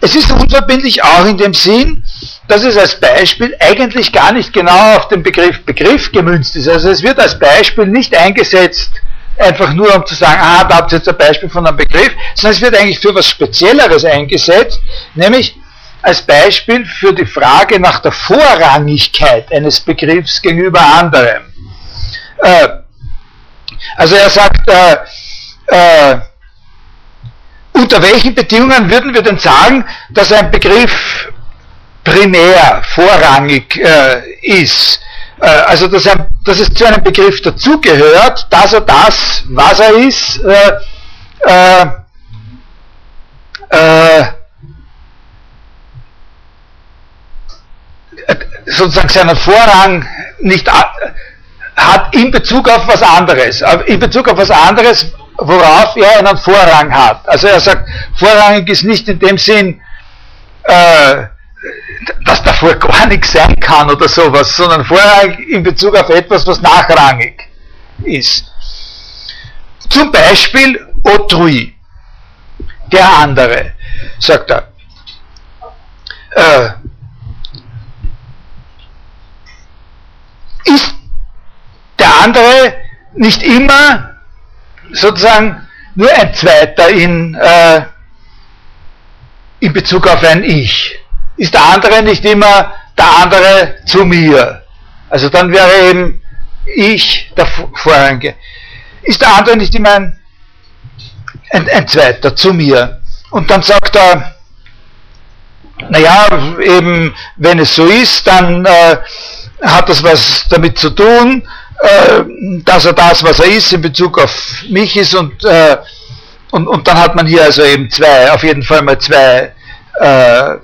[0.00, 2.04] Es ist unverbindlich auch in dem Sinn,
[2.48, 6.68] dass es als Beispiel eigentlich gar nicht genau auf den Begriff Begriff gemünzt ist.
[6.68, 8.90] Also es wird als Beispiel nicht eingesetzt
[9.42, 12.12] einfach nur um zu sagen, ah, da habt ihr jetzt ein Beispiel von einem Begriff,
[12.34, 14.80] sondern es wird eigentlich für was Spezielleres eingesetzt,
[15.14, 15.56] nämlich
[16.02, 21.42] als Beispiel für die Frage nach der Vorrangigkeit eines Begriffs gegenüber anderem.
[22.38, 22.68] Äh,
[23.96, 24.96] also er sagt, äh,
[25.66, 26.20] äh,
[27.72, 31.28] unter welchen Bedingungen würden wir denn sagen, dass ein Begriff
[32.04, 35.00] primär, vorrangig äh, ist?
[35.42, 39.92] Äh, also dass, er, dass, es zu einem Begriff dazugehört, dass er das, was er
[39.94, 40.72] ist, äh,
[41.40, 41.86] äh,
[43.70, 44.24] äh
[48.66, 50.06] sozusagen seinen Vorrang
[50.38, 56.38] nicht hat in Bezug auf was anderes, in Bezug auf was anderes, worauf er einen
[56.38, 57.28] Vorrang hat.
[57.28, 59.80] Also er sagt, vorrangig ist nicht in dem Sinn,
[60.62, 61.24] äh,
[62.24, 66.60] dass davor gar nichts sein kann oder sowas, sondern vorrangig in Bezug auf etwas, was
[66.60, 67.48] nachrangig
[68.04, 68.44] ist.
[69.88, 71.74] Zum Beispiel autrui,
[72.90, 73.72] der andere,
[74.18, 74.68] sagt er.
[76.34, 76.70] Äh,
[80.64, 80.94] ist
[81.98, 82.76] der andere
[83.14, 84.16] nicht immer
[84.92, 87.82] sozusagen nur ein Zweiter in, äh,
[89.60, 91.01] in Bezug auf ein Ich.
[91.42, 94.62] Ist der andere nicht immer der andere zu mir?
[95.10, 96.22] Also dann wäre eben
[96.76, 98.36] ich der Vorrangige.
[99.02, 100.20] Ist der andere nicht immer ein,
[101.50, 103.02] ein, ein Zweiter zu mir?
[103.30, 104.36] Und dann sagt er,
[105.88, 106.28] naja,
[106.60, 108.98] eben, wenn es so ist, dann äh,
[109.62, 111.42] hat das was damit zu tun,
[111.80, 112.22] äh,
[112.64, 115.76] dass er das, was er ist, in Bezug auf mich ist und, äh,
[116.52, 119.52] und, und dann hat man hier also eben zwei, auf jeden Fall mal zwei,
[119.98, 120.58] äh,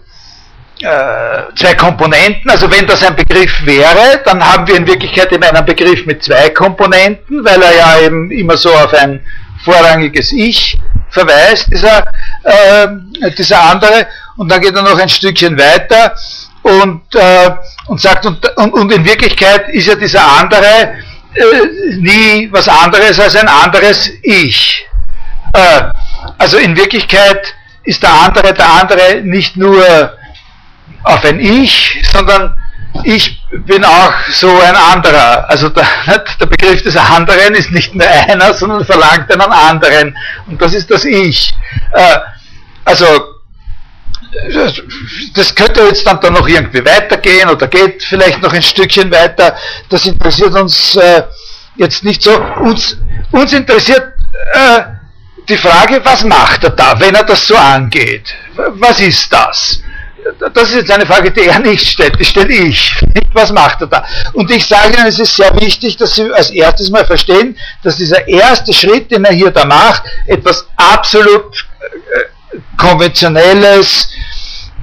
[0.81, 2.51] zwei Komponenten.
[2.51, 6.23] Also wenn das ein Begriff wäre, dann haben wir in Wirklichkeit eben einen Begriff mit
[6.23, 9.21] zwei Komponenten, weil er ja eben immer so auf ein
[9.65, 10.79] vorrangiges Ich
[11.11, 12.05] verweist, dieser,
[12.45, 12.89] äh,
[13.37, 14.07] dieser andere.
[14.37, 16.15] Und dann geht er noch ein Stückchen weiter
[16.63, 17.51] und, äh,
[17.87, 20.97] und sagt, und, und, und, in Wirklichkeit ist ja dieser andere
[21.35, 24.87] äh, nie was anderes als ein anderes Ich.
[25.53, 25.83] Äh,
[26.37, 27.55] also in Wirklichkeit
[27.85, 29.83] ist der andere der andere nicht nur
[31.03, 32.57] auf ein Ich, sondern
[33.05, 35.49] ich bin auch so ein anderer.
[35.49, 35.87] Also der,
[36.41, 40.17] der, Begriff des anderen ist nicht nur einer, sondern verlangt einen anderen.
[40.47, 41.53] Und das ist das Ich.
[41.93, 42.19] Äh,
[42.85, 43.07] also
[45.35, 49.57] das könnte jetzt dann, dann noch irgendwie weitergehen oder geht vielleicht noch ein Stückchen weiter.
[49.89, 51.23] Das interessiert uns äh,
[51.77, 52.39] jetzt nicht so.
[52.61, 52.97] Uns,
[53.33, 54.13] uns interessiert
[54.53, 54.81] äh,
[55.49, 58.35] die Frage, was macht er da, wenn er das so angeht?
[58.55, 59.83] Was ist das?
[60.55, 62.95] Das ist jetzt eine Frage, die er nicht stellt, die stelle ich.
[63.33, 64.05] Was macht er da?
[64.33, 67.97] Und ich sage Ihnen, es ist sehr wichtig, dass Sie als erstes mal verstehen, dass
[67.97, 71.67] dieser erste Schritt, den er hier da macht, etwas absolut
[72.15, 74.09] äh, konventionelles,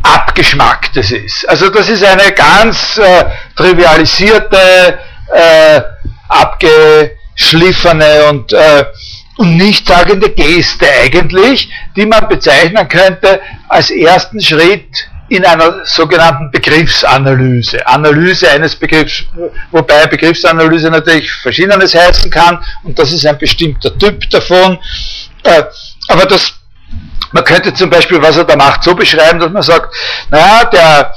[0.03, 1.49] abgeschmacktes ist.
[1.49, 3.25] Also das ist eine ganz äh,
[3.55, 4.99] trivialisierte,
[5.33, 5.81] äh,
[6.29, 8.85] abgeschliffene und, äh,
[9.37, 17.85] und nichtssagende Geste eigentlich, die man bezeichnen könnte als ersten Schritt in einer sogenannten Begriffsanalyse.
[17.87, 19.23] Analyse eines Begriffs,
[19.71, 24.77] wobei Begriffsanalyse natürlich verschiedenes heißen kann und das ist ein bestimmter Typ davon.
[25.43, 25.63] Äh,
[26.07, 26.53] aber das
[27.31, 29.93] man könnte zum Beispiel, was er da macht, so beschreiben, dass man sagt,
[30.29, 31.13] naja, der,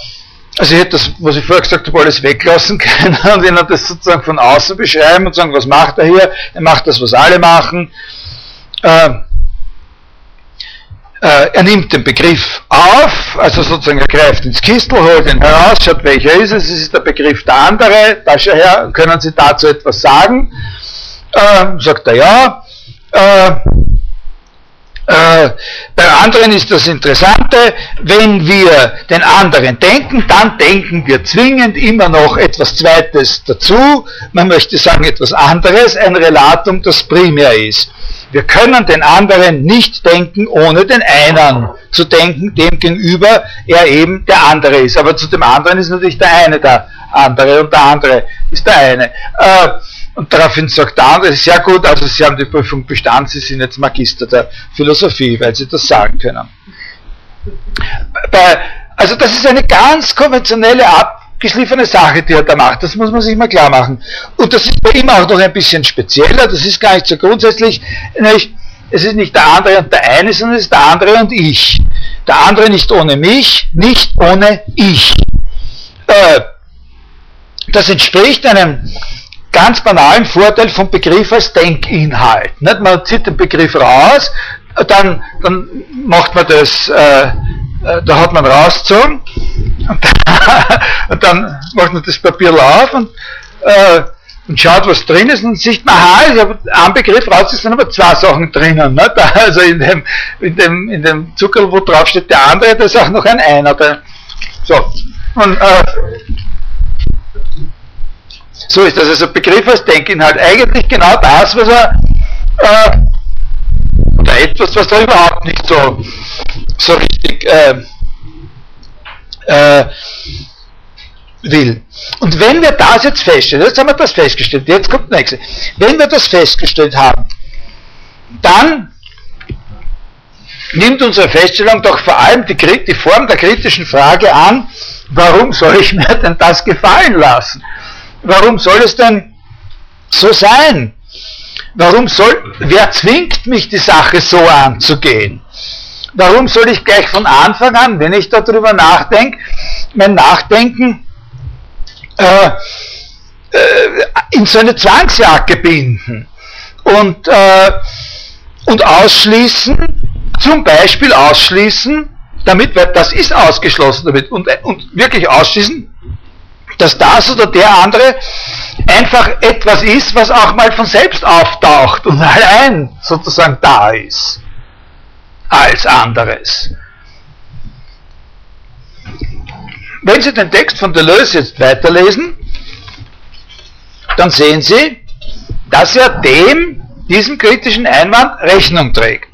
[0.58, 3.86] also ich hätte das, was ich vorher gesagt habe, alles weglassen können und ihn das
[3.86, 6.32] sozusagen von außen beschreiben und sagen, was macht er hier?
[6.54, 7.92] Er macht das, was alle machen.
[8.82, 9.10] Äh,
[11.20, 16.04] er nimmt den Begriff auf, also sozusagen er greift ins Kistel, holt ihn heraus, schaut
[16.04, 20.52] welcher ist es, es ist der Begriff der andere, daher können Sie dazu etwas sagen?
[21.32, 22.64] Äh, sagt er ja.
[23.12, 23.50] Äh,
[25.08, 25.50] äh,
[25.96, 32.10] bei anderen ist das Interessante, wenn wir den anderen denken, dann denken wir zwingend immer
[32.10, 34.06] noch etwas Zweites dazu.
[34.32, 37.90] Man möchte sagen etwas anderes, ein Relatum, das primär ist.
[38.30, 44.26] Wir können den anderen nicht denken, ohne den einen zu denken, dem gegenüber er eben
[44.26, 44.98] der andere ist.
[44.98, 48.76] Aber zu dem anderen ist natürlich der eine der andere und der andere ist der
[48.76, 49.06] eine.
[49.06, 49.68] Äh,
[50.14, 53.60] und daraufhin sagt der andere, sehr gut, also Sie haben die Prüfung bestanden, Sie sind
[53.60, 56.48] jetzt Magister der Philosophie, weil Sie das sagen können.
[58.30, 58.58] Bei,
[58.96, 60.84] also das ist eine ganz konventionelle,
[61.38, 62.82] abgeschliffene Sache, die er da macht.
[62.82, 64.02] Das muss man sich mal klar machen.
[64.36, 67.16] Und das ist bei ihm auch noch ein bisschen spezieller, das ist gar nicht so
[67.16, 67.80] grundsätzlich.
[68.18, 68.52] Nämlich,
[68.90, 71.80] es ist nicht der andere und der eine, sondern es ist der andere und ich.
[72.26, 75.14] Der andere nicht ohne mich, nicht ohne ich.
[76.08, 76.40] Äh,
[77.68, 78.90] das entspricht einem
[79.52, 82.60] ganz banalen Vorteil vom Begriff als Denkinhalt.
[82.60, 82.80] Nicht?
[82.80, 84.32] Man zieht den Begriff raus,
[84.88, 85.68] dann, dann
[86.04, 87.28] macht man das, äh
[87.80, 89.20] da hat man rausgezogen
[89.88, 89.88] und,
[91.08, 93.10] und, dann macht man das Papier auf und,
[93.62, 94.02] äh,
[94.48, 97.62] und schaut, was drin ist und sieht man, aha, ich habe einen Begriff raus, es
[97.62, 98.94] sind aber zwei Sachen drinnen.
[98.94, 99.12] Nicht?
[99.34, 100.04] Also in dem,
[100.40, 103.38] in dem, in dem Zuckerl, wo drauf steht der andere, da ist auch noch ein
[103.38, 103.74] einer.
[103.74, 104.02] Der,
[104.64, 104.74] so.
[105.34, 105.84] Und, äh,
[108.68, 109.08] so ist das.
[109.08, 110.38] Also Begriff als Denkinhalt.
[110.38, 112.00] Eigentlich genau das, was er,
[112.58, 112.98] äh,
[114.18, 116.02] oder etwas, was er überhaupt nicht so,
[116.78, 117.82] so richtig äh,
[119.46, 119.84] äh,
[121.42, 121.82] will.
[122.20, 125.38] Und wenn wir das jetzt feststellen, jetzt haben wir das festgestellt, jetzt kommt das nächste.
[125.76, 127.24] Wenn wir das festgestellt haben,
[128.42, 128.92] dann
[130.72, 134.68] nimmt unsere Feststellung doch vor allem die, die Form der kritischen Frage an,
[135.08, 137.62] warum soll ich mir denn das gefallen lassen?
[138.22, 139.34] Warum soll es denn
[140.10, 140.94] so sein?
[141.74, 145.40] Warum soll, wer zwingt mich, die Sache so anzugehen?
[146.14, 149.38] Warum soll ich gleich von Anfang an, wenn ich darüber nachdenke,
[149.94, 151.06] mein Nachdenken
[152.16, 153.60] äh, äh,
[154.30, 156.26] in so eine Zwangsjacke binden
[156.84, 157.72] und, äh,
[158.66, 159.76] und ausschließen,
[160.40, 162.08] zum Beispiel ausschließen,
[162.44, 165.94] damit, weil das ist ausgeschlossen damit, und, und wirklich ausschließen,
[166.78, 168.16] dass das oder der andere
[168.86, 174.40] einfach etwas ist, was auch mal von selbst auftaucht und allein sozusagen da ist
[175.48, 176.70] als anderes.
[180.02, 182.36] Wenn Sie den Text von Deleuze jetzt weiterlesen,
[184.16, 185.00] dann sehen Sie,
[185.70, 189.28] dass er dem, diesem kritischen Einwand Rechnung trägt.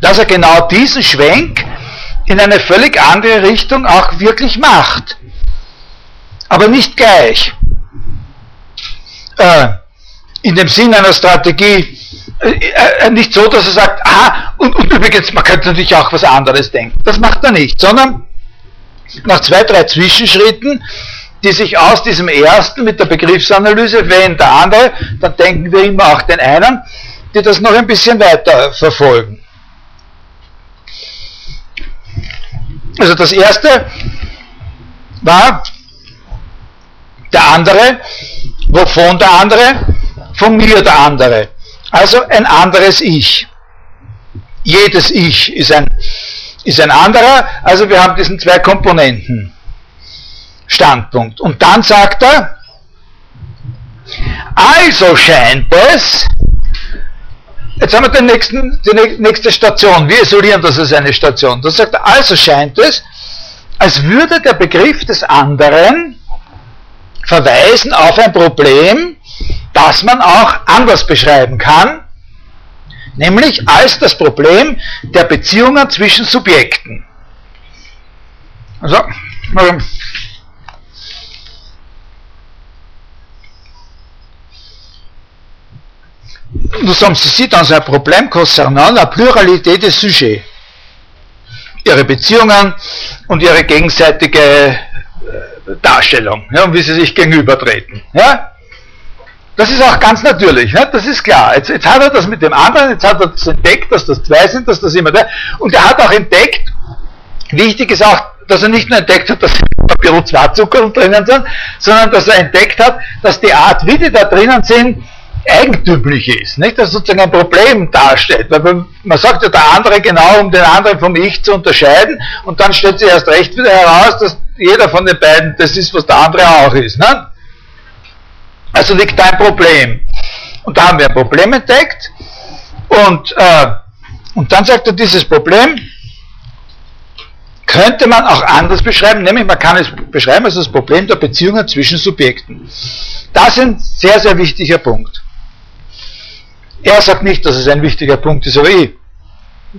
[0.00, 1.64] Dass er genau diesen Schwenk
[2.26, 5.16] in eine völlig andere Richtung auch wirklich macht
[6.50, 7.54] aber nicht gleich.
[9.38, 9.68] Äh,
[10.42, 11.98] in dem Sinn einer Strategie,
[13.10, 16.70] nicht so, dass er sagt, ah, und, und übrigens, man könnte natürlich auch was anderes
[16.70, 16.98] denken.
[17.04, 18.26] Das macht er nicht, sondern
[19.24, 20.82] nach zwei, drei Zwischenschritten,
[21.42, 26.12] die sich aus diesem ersten mit der Begriffsanalyse, wenn der andere, dann denken wir immer
[26.12, 26.82] auch den einen,
[27.34, 29.42] die das noch ein bisschen weiter verfolgen.
[32.98, 33.86] Also das erste
[35.22, 35.62] war,
[37.32, 38.00] der andere,
[38.68, 39.96] wovon der andere?
[40.34, 41.48] Von mir der andere.
[41.90, 43.46] Also ein anderes Ich.
[44.62, 45.86] Jedes Ich ist ein,
[46.64, 49.52] ist ein anderer, also wir haben diesen zwei Komponenten
[50.66, 51.40] Standpunkt.
[51.40, 52.58] Und dann sagt er,
[54.54, 56.26] also scheint es,
[57.76, 61.60] jetzt haben wir den nächsten, die nächste Station, wir isolieren das als eine Station.
[61.60, 63.02] Da sagt er, also scheint es,
[63.78, 66.20] als würde der Begriff des anderen
[67.26, 69.16] verweisen auf ein Problem,
[69.72, 72.02] das man auch anders beschreiben kann,
[73.16, 77.04] nämlich als das Problem der Beziehungen zwischen Subjekten.
[78.80, 79.04] Also,
[86.82, 90.42] nous sommes ici dans un problème concernant la pluralité des sujets.
[91.84, 92.74] Ihre Beziehungen
[93.28, 94.78] und ihre gegenseitige
[95.82, 98.02] Darstellung ja, und wie sie sich gegenübertreten.
[98.12, 98.49] Ja?
[99.56, 100.86] Das ist auch ganz natürlich, ja?
[100.86, 101.56] das ist klar.
[101.56, 104.22] Jetzt, jetzt, hat er das mit dem anderen, jetzt hat er das entdeckt, dass das
[104.22, 105.28] zwei sind, dass das immer der.
[105.58, 106.72] Und er hat auch entdeckt,
[107.50, 111.26] wichtig ist auch, dass er nicht nur entdeckt hat, dass ein bisschen zwei Zucker drinnen
[111.26, 111.44] sind,
[111.78, 115.02] sondern dass er entdeckt hat, dass die Art, wie die da drinnen sind,
[115.48, 116.78] eigentümlich ist, nicht?
[116.78, 120.98] dass sozusagen ein Problem darstellt, weil man sagt ja der andere genau, um den anderen
[120.98, 125.06] vom Ich zu unterscheiden und dann stellt sich erst recht wieder heraus, dass jeder von
[125.06, 126.98] den beiden das ist, was der andere auch ist.
[126.98, 127.29] Ne?
[128.72, 130.00] Also liegt da ein Problem.
[130.64, 132.10] Und da haben wir ein Problem entdeckt
[132.88, 133.66] und, äh,
[134.34, 135.78] und dann sagt er, dieses Problem
[137.66, 141.66] könnte man auch anders beschreiben, nämlich man kann es beschreiben als das Problem der Beziehungen
[141.68, 142.68] zwischen Subjekten.
[143.32, 145.22] Das ist ein sehr, sehr wichtiger Punkt.
[146.82, 148.90] Er sagt nicht, dass es ein wichtiger Punkt ist, aber ich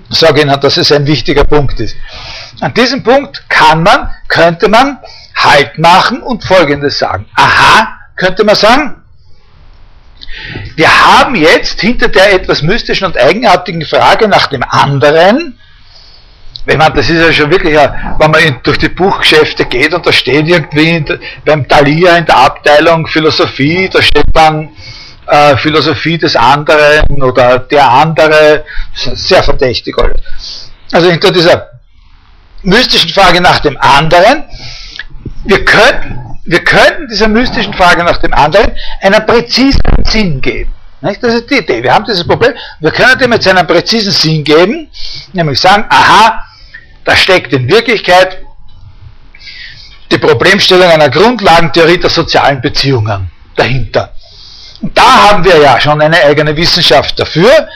[0.09, 1.95] sage Ihnen, dass es ein wichtiger Punkt ist.
[2.61, 4.99] An diesem Punkt kann man, könnte man
[5.35, 7.25] Halt machen und Folgendes sagen.
[7.35, 9.01] Aha, könnte man sagen,
[10.75, 15.57] wir haben jetzt hinter der etwas mystischen und eigenartigen Frage nach dem anderen,
[16.65, 20.13] wenn man, das ist ja schon wirklich, wenn man durch die Buchgeschäfte geht und da
[20.13, 21.03] steht irgendwie
[21.43, 24.69] beim Thalia in der Abteilung Philosophie, da steht dann
[25.25, 29.95] äh, Philosophie des anderen oder der andere, sehr verdächtig.
[30.91, 31.71] Also hinter dieser
[32.61, 34.43] mystischen Frage nach dem anderen,
[35.45, 38.71] wir könnten, wir könnten dieser mystischen Frage nach dem anderen
[39.01, 40.73] einen präzisen Sinn geben.
[41.01, 41.23] Nicht?
[41.23, 41.81] Das ist die Idee.
[41.83, 44.89] Wir haben dieses Problem, wir können dem jetzt einen präzisen Sinn geben,
[45.33, 46.43] nämlich sagen, aha,
[47.03, 48.37] da steckt in Wirklichkeit
[50.11, 54.13] die Problemstellung einer Grundlagentheorie der sozialen Beziehungen dahinter.
[54.81, 57.67] Und da haben wir ja schon eine eigene Wissenschaft dafür.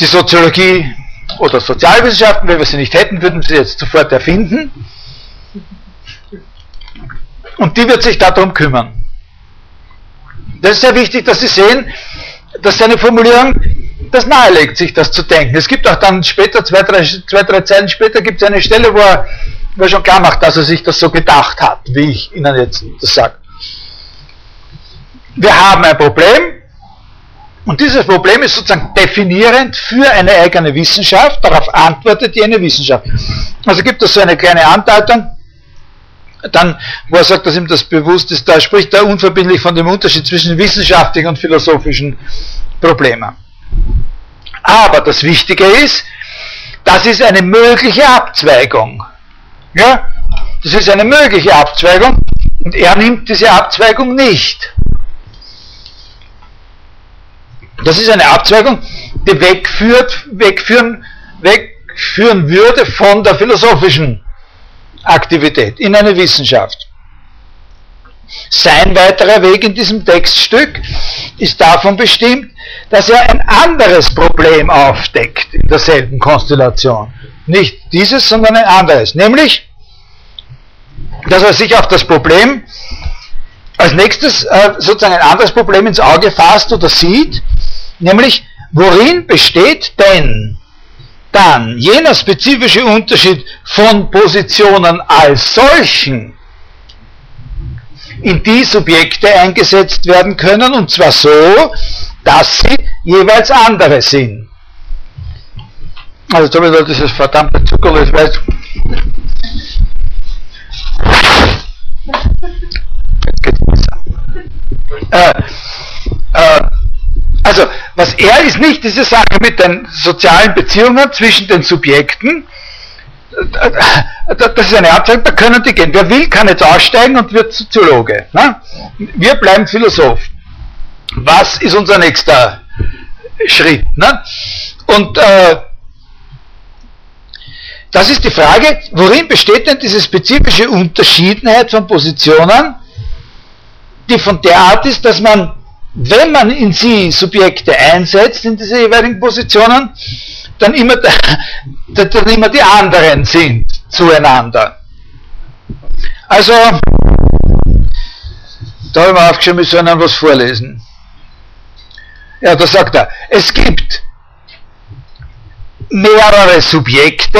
[0.00, 0.92] Die Soziologie
[1.38, 4.70] oder Sozialwissenschaften, wenn wir sie nicht hätten, würden wir sie jetzt sofort erfinden.
[7.58, 8.92] Und die wird sich darum kümmern.
[10.60, 11.92] Das ist sehr wichtig, dass Sie sehen,
[12.62, 13.54] dass seine Formulierung
[14.10, 15.56] das nahelegt, sich das zu denken.
[15.56, 18.94] Es gibt auch dann später, zwei, drei, zwei, drei Zeilen später, gibt es eine Stelle,
[18.94, 19.26] wo er,
[19.76, 22.54] wo er schon klar macht, dass er sich das so gedacht hat, wie ich Ihnen
[22.56, 23.34] jetzt das sage.
[25.36, 26.62] Wir haben ein Problem,
[27.66, 33.06] und dieses Problem ist sozusagen definierend für eine eigene Wissenschaft, darauf antwortet jene Wissenschaft.
[33.66, 35.33] Also gibt es so eine kleine Andeutung,
[36.52, 36.78] dann,
[37.08, 40.26] wo er sagt, dass ihm das bewusst ist, da spricht er unverbindlich von dem Unterschied
[40.26, 42.18] zwischen wissenschaftlichen und philosophischen
[42.80, 43.36] Problemen.
[44.62, 46.04] Aber das Wichtige ist,
[46.84, 49.02] das ist eine mögliche Abzweigung.
[49.74, 50.08] Ja?
[50.62, 52.18] Das ist eine mögliche Abzweigung
[52.64, 54.72] und er nimmt diese Abzweigung nicht.
[57.84, 58.80] Das ist eine Abzweigung,
[59.26, 61.04] die wegführt, wegführen,
[61.40, 64.23] wegführen würde von der philosophischen
[65.04, 66.88] Aktivität, in eine Wissenschaft.
[68.50, 70.80] Sein weiterer Weg in diesem Textstück
[71.38, 72.50] ist davon bestimmt,
[72.90, 77.12] dass er ein anderes Problem aufdeckt in derselben Konstellation.
[77.46, 79.14] Nicht dieses, sondern ein anderes.
[79.14, 79.68] Nämlich,
[81.28, 82.64] dass er sich auf das Problem
[83.76, 87.42] als nächstes äh, sozusagen ein anderes Problem ins Auge fasst oder sieht,
[87.98, 90.58] nämlich, worin besteht denn
[91.34, 96.32] dann jener spezifische Unterschied von Positionen als solchen,
[98.22, 101.28] in die Subjekte eingesetzt werden können, und zwar so,
[102.22, 104.48] dass sie jeweils andere sind.
[106.32, 108.40] Also da wieder dieses verdammte Zuckerl, ich weiß.
[113.26, 114.02] Jetzt geht's besser.
[115.10, 115.42] Äh,
[116.32, 116.60] äh,
[117.44, 122.46] also, was er ist nicht diese Sache mit den sozialen Beziehungen zwischen den Subjekten.
[124.38, 125.90] Das ist eine Abzeichen, da können die gehen.
[125.92, 128.26] Wer will, kann jetzt aussteigen und wird Soziologe.
[128.32, 128.60] Ne?
[128.98, 130.20] Wir bleiben Philosoph.
[131.16, 132.62] Was ist unser nächster
[133.46, 133.84] Schritt?
[133.96, 134.22] Ne?
[134.86, 135.56] Und äh,
[137.90, 142.76] das ist die Frage, worin besteht denn diese spezifische Unterschiedenheit von Positionen,
[144.08, 145.54] die von der Art ist, dass man
[145.94, 149.90] wenn man in sie Subjekte einsetzt, in diese jeweiligen Positionen,
[150.58, 150.96] dann immer,
[151.88, 154.80] dann immer die anderen sind zueinander.
[156.28, 156.52] Also,
[158.92, 160.82] da habe ich mir aufgeschrieben, ich soll Ihnen was vorlesen.
[162.40, 164.02] Ja, da sagt er, es gibt
[165.90, 167.38] mehrere Subjekte,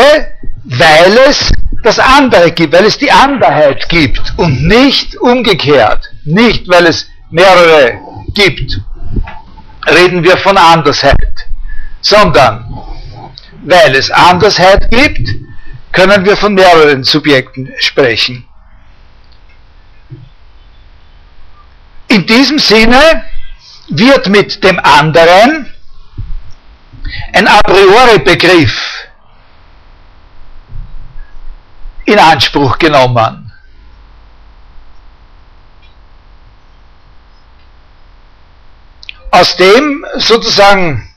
[0.65, 1.51] weil es
[1.83, 6.09] das andere gibt, weil es die Anderheit gibt und nicht umgekehrt.
[6.25, 7.99] Nicht, weil es mehrere
[8.35, 8.81] gibt,
[9.87, 11.47] reden wir von Andersheit,
[12.01, 12.65] sondern
[13.63, 15.29] weil es Andersheit gibt,
[15.93, 18.47] können wir von mehreren Subjekten sprechen.
[22.09, 23.25] In diesem Sinne
[23.89, 25.73] wird mit dem anderen
[27.33, 29.09] ein a priori Begriff
[32.05, 33.44] in Anspruch genommen.
[39.35, 41.13] Aus dem sozusagen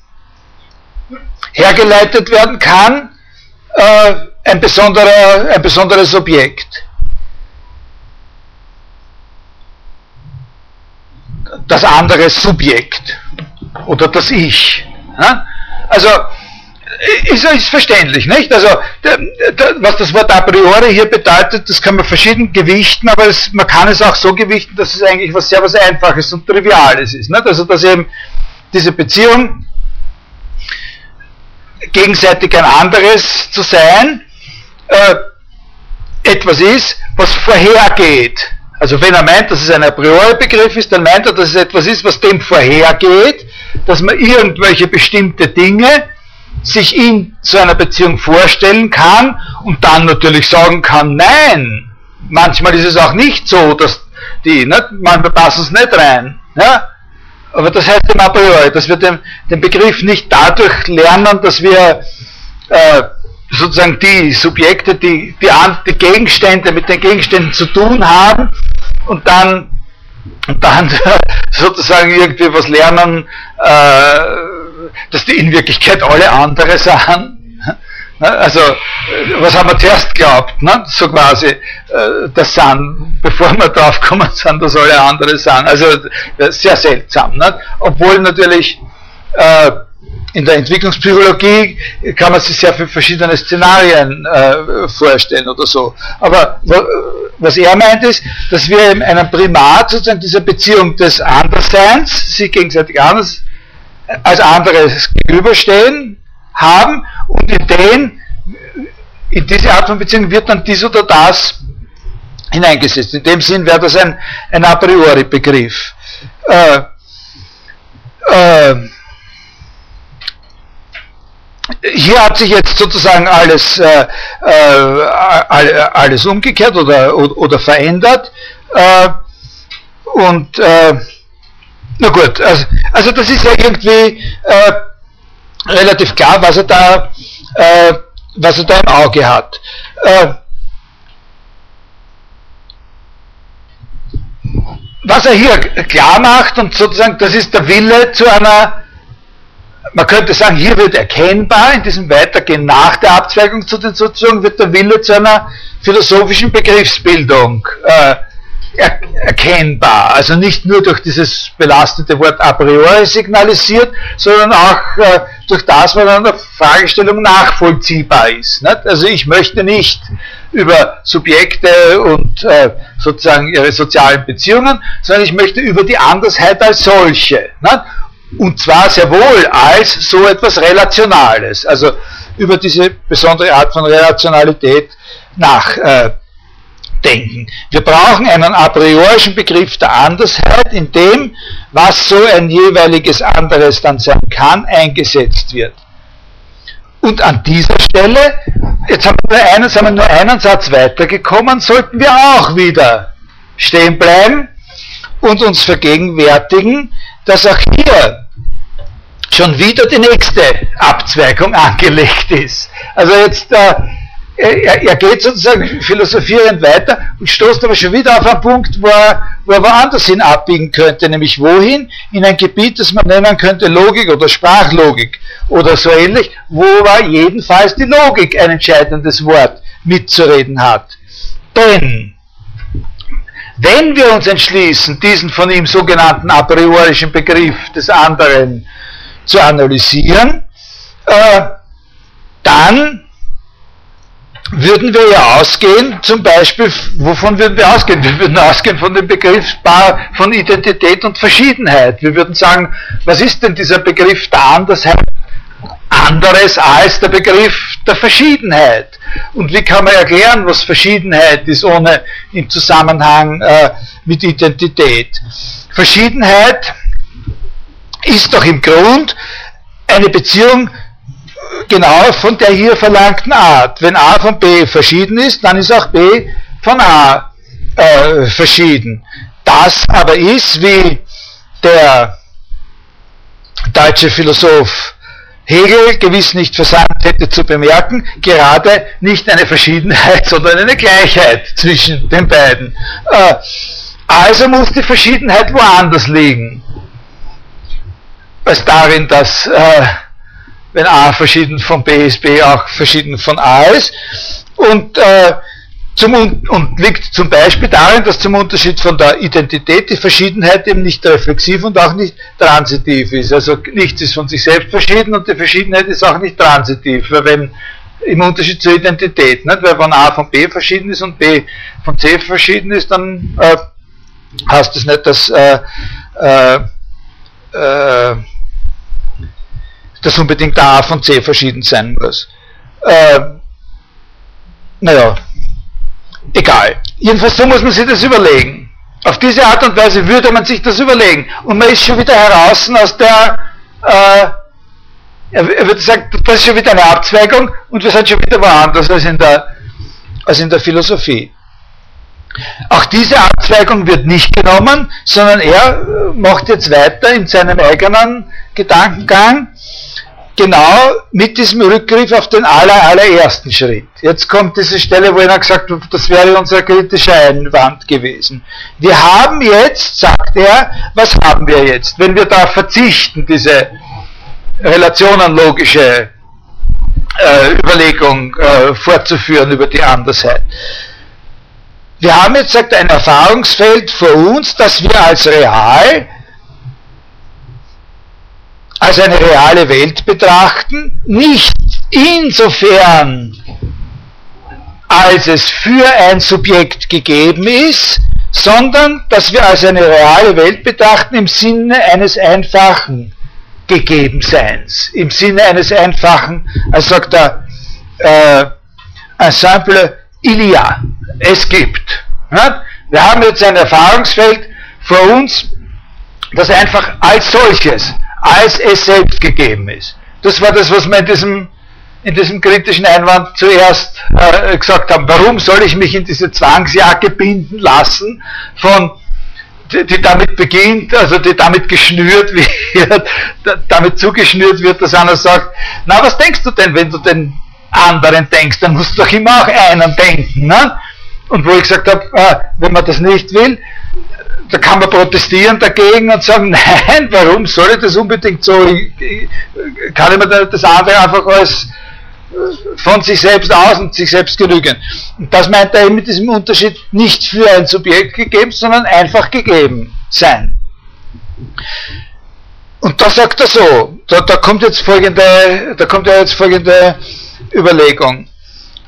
[1.53, 3.15] hergeleitet werden kann,
[3.75, 6.83] äh, ein, besonderer, ein besonderes Objekt.
[11.67, 13.19] Das andere Subjekt
[13.85, 14.83] oder das Ich.
[15.19, 15.45] Ja?
[15.89, 16.09] Also
[17.23, 18.51] ist, ist verständlich, nicht?
[18.51, 18.69] Also,
[19.79, 23.67] was das Wort a priori hier bedeutet, das kann man verschieden gewichten, aber es, man
[23.67, 27.29] kann es auch so gewichten, dass es eigentlich was sehr was Einfaches und Triviales ist.
[27.29, 27.45] Nicht?
[27.45, 28.07] Also, dass eben
[28.73, 29.65] diese Beziehung
[31.91, 34.25] gegenseitig ein anderes zu sein,
[34.87, 35.15] äh,
[36.23, 38.39] etwas ist, was vorhergeht.
[38.79, 41.49] Also wenn er meint, dass es ein a priori Begriff ist, dann meint er, dass
[41.49, 43.45] es etwas ist, was dem vorhergeht,
[43.85, 46.09] dass man irgendwelche bestimmte Dinge
[46.63, 51.89] sich in so einer Beziehung vorstellen kann und dann natürlich sagen kann, nein,
[52.29, 54.01] manchmal ist es auch nicht so, dass
[54.45, 56.39] die, nicht, manchmal passen es nicht rein.
[56.55, 56.89] Ja?
[57.53, 58.29] Aber das heißt im a
[58.69, 62.01] dass wir den, den Begriff nicht dadurch lernen, dass wir
[62.69, 63.03] äh,
[63.51, 65.49] sozusagen die Subjekte, die, die,
[65.87, 68.49] die Gegenstände mit den Gegenständen zu tun haben
[69.07, 69.69] und dann,
[70.47, 70.91] und dann
[71.51, 73.27] sozusagen irgendwie was lernen,
[73.63, 74.56] äh,
[75.11, 77.37] dass die in Wirklichkeit alle andere sind.
[78.19, 78.59] Ne, also,
[79.39, 80.59] was haben wir zuerst geglaubt?
[80.61, 80.83] Ne?
[80.87, 81.57] So quasi, äh,
[82.33, 85.67] das sind, bevor wir drauf kommen sind, dass alle andere sind.
[85.67, 85.85] Also,
[86.49, 87.37] sehr seltsam.
[87.37, 87.59] Ne?
[87.79, 88.79] Obwohl natürlich,
[89.33, 89.71] äh,
[90.33, 91.77] in der Entwicklungspsychologie
[92.15, 95.95] kann man sich sehr viele verschiedene Szenarien äh, vorstellen oder so.
[96.19, 96.61] Aber
[97.39, 102.51] was er meint ist, dass wir in einem Primat sozusagen dieser Beziehung des Andersseins, sich
[102.51, 103.41] gegenseitig anders
[104.23, 106.21] als anderes gegenüberstehen
[106.53, 108.21] haben und in den,
[109.29, 111.59] in diese Art von Beziehung wird dann dies oder das
[112.51, 113.13] hineingesetzt.
[113.13, 114.17] In dem Sinn wäre das ein,
[114.51, 115.93] ein a priori Begriff.
[116.47, 116.81] Äh,
[118.29, 118.75] äh,
[121.93, 124.07] hier hat sich jetzt sozusagen alles, äh,
[124.41, 125.01] äh,
[125.93, 128.31] alles umgekehrt oder, oder, oder verändert.
[128.73, 129.09] Äh,
[130.13, 130.95] und äh,
[131.99, 134.71] na gut, also, also, das ist ja irgendwie äh,
[135.67, 137.11] relativ klar, was er da,
[137.55, 137.93] äh,
[138.35, 139.59] was er da im Auge hat.
[145.03, 148.83] was er hier klar macht und sozusagen, das ist der Wille zu einer
[149.93, 154.43] man könnte sagen, hier wird erkennbar, in diesem Weitergehen nach der Abzweigung zu den Soziologen,
[154.43, 155.49] wird der Wille zu einer
[155.81, 158.15] philosophischen Begriffsbildung äh,
[158.75, 160.13] erkennbar.
[160.15, 165.95] Also nicht nur durch dieses belastete Wort a priori signalisiert, sondern auch äh, durch das,
[165.95, 168.61] was an der Fragestellung nachvollziehbar ist.
[168.61, 168.85] Nicht?
[168.85, 170.01] Also ich möchte nicht
[170.51, 176.83] über Subjekte und äh, sozusagen ihre sozialen Beziehungen, sondern ich möchte über die Andersheit als
[176.83, 177.49] solche.
[177.61, 177.81] Nicht?
[178.37, 181.93] Und zwar sehr wohl als so etwas Relationales, also
[182.37, 184.89] über diese besondere Art von Relationalität
[185.37, 185.87] nachdenken.
[185.87, 186.26] Äh,
[187.03, 191.35] Wir brauchen einen a priorischen Begriff der Andersheit, in dem,
[191.71, 195.73] was so ein jeweiliges anderes dann sein kann, eingesetzt wird.
[197.01, 198.39] Und an dieser Stelle,
[198.89, 203.13] jetzt haben wir, einen, sind wir nur einen Satz weitergekommen, sollten wir auch wieder
[203.55, 204.49] stehen bleiben
[205.21, 206.93] und uns vergegenwärtigen,
[207.25, 208.27] dass auch hier
[209.31, 210.41] schon wieder die nächste
[210.77, 212.69] Abzweigung angelegt ist.
[212.95, 213.75] Also jetzt, äh,
[214.37, 218.87] er, er, geht sozusagen philosophierend weiter und stoßt aber schon wieder auf einen Punkt, wo
[218.87, 221.89] er, wo er woanders hin abbiegen könnte, nämlich wohin?
[222.11, 225.19] In ein Gebiet, das man nennen könnte Logik oder Sprachlogik
[225.49, 230.97] oder so ähnlich, wo er jedenfalls die Logik ein entscheidendes Wort mitzureden hat.
[231.55, 232.13] Denn
[233.57, 238.67] wenn wir uns entschließen, diesen von ihm sogenannten a priorischen Begriff des anderen
[239.25, 240.43] zu analysieren,
[241.07, 241.41] äh,
[242.43, 243.06] dann
[244.51, 248.03] würden wir ja ausgehen, zum Beispiel, wovon würden wir ausgehen?
[248.03, 249.45] Wir würden ausgehen von dem Begriff
[250.15, 252.01] von Identität und Verschiedenheit.
[252.01, 252.73] Wir würden sagen,
[253.05, 254.97] was ist denn dieser Begriff der Andersheit
[255.89, 258.99] anderes als der Begriff der Verschiedenheit.
[259.33, 263.71] Und wie kann man erklären, was Verschiedenheit ist, ohne im Zusammenhang äh,
[264.05, 265.19] mit Identität?
[265.69, 266.73] Verschiedenheit
[268.05, 269.15] ist doch im Grund
[269.87, 270.69] eine Beziehung
[271.67, 273.81] genau von der hier verlangten Art.
[273.81, 276.27] Wenn A von B verschieden ist, dann ist auch B
[276.61, 277.31] von A
[277.75, 279.03] äh, verschieden.
[279.43, 280.99] Das aber ist, wie
[281.63, 282.17] der
[283.73, 284.95] deutsche Philosoph
[285.45, 292.09] Hegel gewiss nicht versandt hätte zu bemerken, gerade nicht eine Verschiedenheit, sondern eine Gleichheit zwischen
[292.09, 292.75] den beiden.
[293.11, 293.35] Äh,
[294.07, 296.63] also muss die Verschiedenheit woanders liegen,
[298.43, 299.85] als darin, dass äh,
[300.77, 303.91] wenn A verschieden von B ist, B auch verschieden von A ist.
[304.55, 305.33] Und äh,
[305.95, 310.83] zum, und liegt zum Beispiel darin, dass zum Unterschied von der Identität die Verschiedenheit eben
[310.83, 313.33] nicht reflexiv und auch nicht transitiv ist.
[313.33, 317.25] Also nichts ist von sich selbst verschieden und die Verschiedenheit ist auch nicht transitiv, weil
[317.25, 317.51] wenn
[318.05, 319.63] im Unterschied zur Identität, nicht?
[319.63, 321.41] weil wenn A von B verschieden ist und B
[321.83, 323.57] von C verschieden ist, dann äh,
[324.47, 325.57] heißt das nicht, dass, äh,
[326.21, 326.59] äh,
[327.53, 328.15] äh,
[330.01, 332.27] dass unbedingt A von C verschieden sein muss.
[332.81, 333.19] Äh,
[334.79, 335.15] naja,
[336.33, 336.81] egal.
[336.97, 338.69] Jedenfalls so muss man sich das überlegen.
[339.03, 341.27] Auf diese Art und Weise würde man sich das überlegen.
[341.43, 343.39] Und man ist schon wieder heraus aus der,
[343.83, 344.27] äh,
[345.31, 348.89] er würde sagen, das ist schon wieder eine Abzweigung und wir sind schon wieder woanders
[348.89, 349.47] als in der,
[350.25, 351.31] als in der Philosophie.
[352.69, 359.47] Auch diese Abzweigung wird nicht genommen, sondern er macht jetzt weiter in seinem eigenen Gedankengang
[360.37, 363.87] genau mit diesem Rückgriff auf den aller, allerersten Schritt.
[364.01, 368.43] Jetzt kommt diese Stelle, wo einer gesagt hat, das wäre unser kritischer Einwand gewesen.
[368.77, 371.99] Wir haben jetzt, sagt er, was haben wir jetzt?
[371.99, 373.67] Wenn wir da verzichten, diese
[374.61, 376.09] relationenlogische
[377.19, 380.43] äh, Überlegung äh, fortzuführen über die Andersheit.
[381.99, 386.07] Wir haben jetzt sagt ein Erfahrungsfeld vor uns, das wir als real
[388.79, 391.53] als eine reale Welt betrachten, nicht
[391.89, 393.35] insofern,
[394.87, 397.99] als es für ein Subjekt gegeben ist,
[398.31, 403.13] sondern dass wir als eine reale Welt betrachten im Sinne eines einfachen
[403.67, 407.45] Gegebenseins, im Sinne eines einfachen, als sagt er,
[407.97, 408.45] äh,
[409.17, 410.81] ein simple il y a,
[411.19, 412.03] es gibt.
[412.31, 412.63] Ja?
[412.89, 414.47] Wir haben jetzt ein Erfahrungsfeld
[414.81, 415.49] vor uns,
[416.33, 417.93] das einfach als solches
[418.27, 419.95] als es selbst gegeben ist.
[420.21, 421.47] Das war das, was wir in diesem,
[422.03, 425.07] in diesem kritischen Einwand zuerst äh, gesagt haben.
[425.07, 428.21] Warum soll ich mich in diese Zwangsjacke binden lassen,
[428.55, 428.91] von,
[429.71, 433.07] die, die damit beginnt, also die damit geschnürt wird,
[433.67, 435.55] damit zugeschnürt wird, dass einer sagt,
[435.85, 437.33] na was denkst du denn, wenn du den
[437.71, 440.47] anderen denkst, dann musst du doch immer auch einen denken.
[440.47, 440.77] Ne?
[441.29, 443.59] Und wo ich gesagt habe, äh, wenn man das nicht will,
[444.49, 446.49] da kann man protestieren dagegen und sagen,
[446.87, 448.53] nein, warum soll ich das unbedingt so?
[449.93, 451.67] kann ich mir das andere einfach als
[452.31, 454.75] äh, von sich selbst aus und sich selbst genügen.
[455.17, 459.29] Und das meint er eben mit diesem Unterschied nicht für ein Subjekt gegeben, sondern einfach
[459.31, 460.57] gegeben sein.
[462.79, 466.95] Und da sagt er so, da, da kommt jetzt folgende, da kommt ja jetzt folgende
[467.53, 468.27] Überlegung.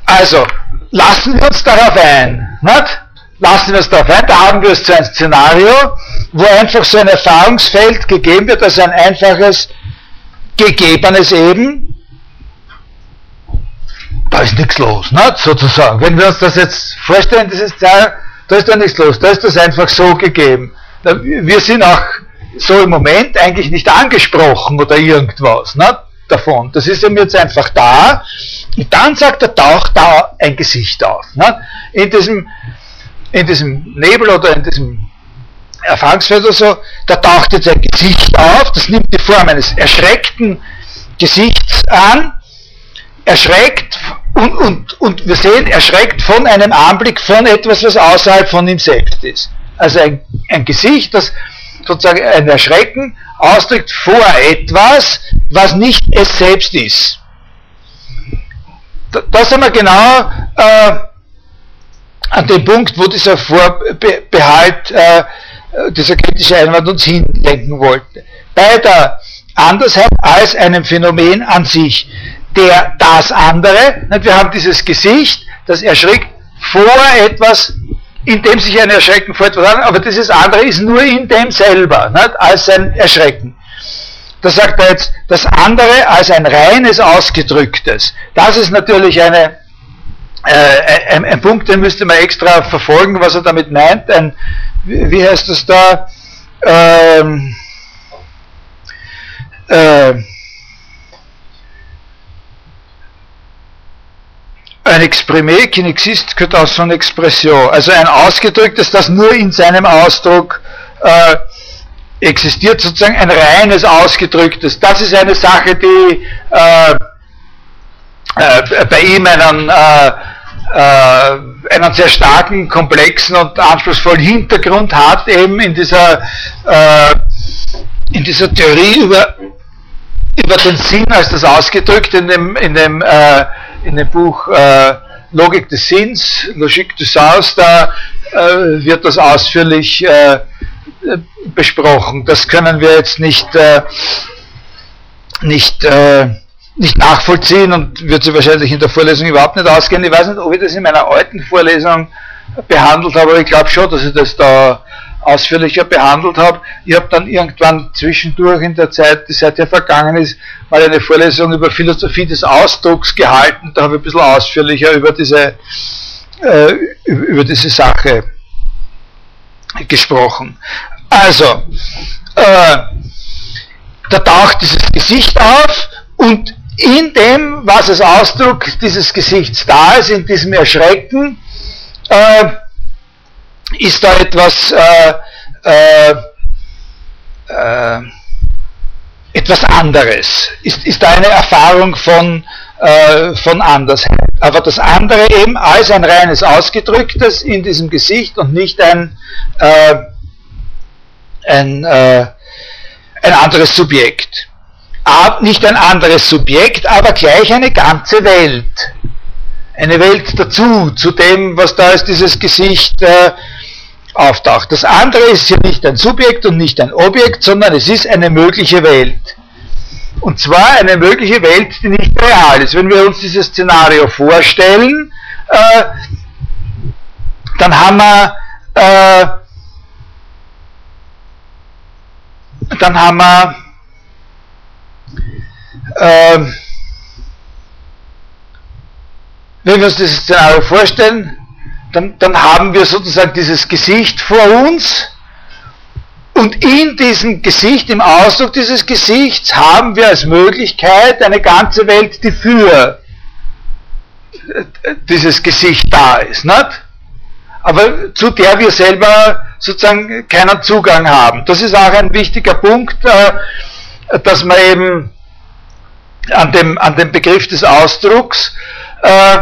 [0.05, 0.45] Also,
[0.91, 3.01] lassen wir uns darauf ein, nicht?
[3.40, 5.98] Lassen wir es darauf ein, da haben wir es zu einem Szenario,
[6.34, 9.70] wo einfach so ein Erfahrungsfeld gegeben wird, also ein einfaches,
[10.58, 11.96] gegebenes eben,
[14.30, 15.34] da ist nichts los, ne?
[15.38, 16.02] sozusagen.
[16.02, 18.10] Wenn wir uns das jetzt vorstellen, dieses Szenario,
[18.48, 20.74] da ist da nichts los, da ist das einfach so gegeben.
[21.04, 22.02] Wir sind auch
[22.58, 26.00] so im Moment eigentlich nicht angesprochen oder irgendwas ne?
[26.28, 26.72] davon.
[26.74, 28.24] Das ist eben jetzt einfach da.
[28.76, 31.26] Und dann sagt er, taucht da ein Gesicht auf.
[31.36, 31.62] Ne?
[31.94, 32.48] In diesem
[33.32, 35.10] in diesem Nebel oder in diesem
[35.84, 36.78] Erfahrungsfeld oder so,
[37.08, 40.62] da taucht jetzt ein Gesicht auf, das nimmt die Form eines erschreckten
[41.18, 42.34] Gesichts an,
[43.26, 43.98] erschreckt
[44.34, 48.80] und, und, und wir sehen, erschreckt von einem Anblick von etwas, was außerhalb von ihm
[48.80, 49.50] selbst ist.
[49.78, 51.32] Also ein, ein Gesicht, das
[51.86, 55.22] sozusagen ein Erschrecken ausdrückt vor etwas,
[55.52, 57.20] was nicht es selbst ist.
[59.12, 61.09] Da, da sind wir genau äh,
[62.30, 65.24] an dem Punkt, wo dieser Vorbehalt, äh,
[65.92, 68.24] dieser kritische Einwand uns hinlenken wollte.
[68.56, 69.20] Bei der
[69.56, 72.10] Andersheit als einem Phänomen an sich.
[72.56, 76.28] Der das andere, wir haben dieses Gesicht, das erschreckt
[76.60, 76.84] vor
[77.24, 77.74] etwas,
[78.26, 81.52] in dem sich ein Erschrecken vor etwas anderem, aber dieses andere ist nur in dem
[81.52, 82.40] selber, nicht?
[82.40, 83.56] als ein Erschrecken.
[84.42, 88.14] Da sagt er jetzt, das andere als ein reines Ausgedrücktes.
[88.36, 89.59] Das ist natürlich eine
[90.46, 94.10] äh, ein, ein, Punkt, den müsste man extra verfolgen, was er damit meint.
[94.10, 94.34] Ein,
[94.86, 96.08] wie heißt das da?
[96.66, 97.56] Ähm,
[99.68, 100.14] äh,
[104.84, 107.70] ein Exprimé qui n'existe que dans son expression.
[107.70, 110.62] Also ein ausgedrücktes, das nur in seinem Ausdruck
[111.02, 111.36] äh,
[112.22, 114.80] existiert, sozusagen ein reines ausgedrücktes.
[114.80, 116.96] Das ist eine Sache, die äh,
[118.36, 120.08] äh, bei ihm einen, äh,
[120.74, 126.22] äh, einen sehr starken, komplexen und anspruchsvollen Hintergrund hat, eben in dieser,
[126.66, 127.16] äh,
[128.12, 129.36] in dieser Theorie über,
[130.38, 133.46] über den Sinn, als das ausgedrückt in dem, in dem, äh,
[133.84, 134.48] in dem Buch
[135.32, 137.94] Logik des Sinns, Logique du Sens, da
[138.32, 140.06] wird das ausführlich
[141.56, 142.26] besprochen.
[142.26, 143.48] Das können wir jetzt nicht,
[145.42, 145.88] nicht
[146.80, 150.04] nicht nachvollziehen und wird sie wahrscheinlich in der Vorlesung überhaupt nicht ausgehen.
[150.04, 152.08] Ich weiß nicht, ob ich das in meiner alten Vorlesung
[152.68, 154.84] behandelt habe, aber ich glaube schon, dass ich das da
[155.22, 156.62] ausführlicher behandelt habe.
[156.86, 160.38] Ich habe dann irgendwann zwischendurch in der Zeit, die seither vergangen ist,
[160.70, 163.74] mal eine Vorlesung über Philosophie des Ausdrucks gehalten.
[163.76, 165.56] Da habe ich ein bisschen ausführlicher über diese,
[166.42, 166.74] äh,
[167.06, 168.24] über diese Sache
[169.86, 170.58] gesprochen.
[171.10, 171.64] Also,
[172.36, 172.78] äh,
[174.10, 180.10] da taucht dieses Gesicht auf und in dem, was als Ausdruck dieses Gesichts da ist,
[180.10, 181.38] in diesem Erschrecken,
[182.10, 182.46] äh,
[183.78, 185.14] ist da etwas äh,
[185.64, 186.16] äh,
[187.48, 188.02] äh
[189.32, 192.44] etwas anderes, ist, ist eine Erfahrung von,
[192.80, 194.18] äh, von Andersheit.
[194.40, 199.16] Aber das andere eben als ein reines Ausgedrücktes in diesem Gesicht und nicht ein,
[199.60, 199.96] äh,
[201.48, 202.34] ein, ein
[203.34, 204.50] anderes Subjekt.
[205.41, 208.66] Nicht ein anderes Subjekt, aber gleich eine ganze Welt.
[209.74, 213.32] Eine Welt dazu, zu dem, was da als dieses Gesicht äh,
[214.14, 214.72] auftaucht.
[214.72, 218.30] Das andere ist hier nicht ein Subjekt und nicht ein Objekt, sondern es ist eine
[218.30, 219.38] mögliche Welt.
[220.20, 222.74] Und zwar eine mögliche Welt, die nicht real ist.
[222.74, 225.14] Wenn wir uns dieses Szenario vorstellen,
[225.47, 225.84] äh,
[227.58, 228.36] dann haben wir
[228.74, 229.28] äh,
[232.80, 233.56] dann haben wir
[236.00, 236.39] äh,
[239.64, 241.38] wenn wir uns dieses Szenario vorstellen,
[241.93, 245.08] dann, dann haben wir sozusagen dieses Gesicht vor uns
[246.34, 252.24] und in diesem Gesicht, im Ausdruck dieses Gesichts, haben wir als Möglichkeit eine ganze Welt,
[252.24, 253.00] die für
[255.10, 256.84] dieses Gesicht da ist, nicht?
[257.62, 261.43] aber zu der wir selber sozusagen keinen Zugang haben.
[261.45, 265.12] Das ist auch ein wichtiger Punkt, äh, dass man eben
[266.34, 268.54] an dem, an dem Begriff des Ausdrucks
[269.02, 269.40] äh,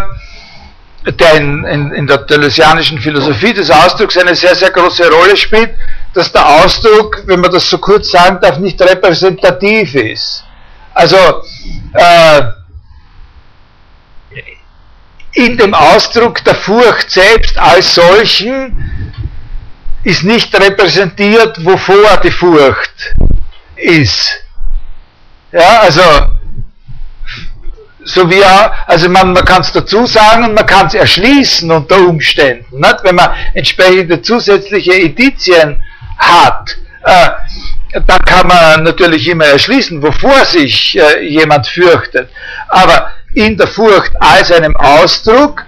[1.12, 5.74] der in, in, in der deleuzianischen Philosophie des Ausdrucks eine sehr, sehr große Rolle spielt,
[6.14, 10.44] dass der Ausdruck, wenn man das so kurz sagen darf, nicht repräsentativ ist.
[10.94, 11.16] Also
[11.94, 12.42] äh,
[15.34, 19.14] in dem Ausdruck der Furcht selbst als solchen
[20.04, 23.14] ist nicht repräsentiert, wovor die Furcht
[23.76, 24.44] ist.
[25.52, 26.02] Ja, also
[28.08, 31.70] so wie er, also man, man kann es dazu sagen und man kann es erschließen
[31.70, 33.04] unter Umständen, nicht?
[33.04, 35.82] wenn man entsprechende zusätzliche Indizien
[36.18, 36.78] hat.
[37.04, 37.30] Äh,
[38.06, 42.30] dann kann man natürlich immer erschließen, wovor sich äh, jemand fürchtet.
[42.70, 45.64] Aber in der Furcht als einem Ausdruck,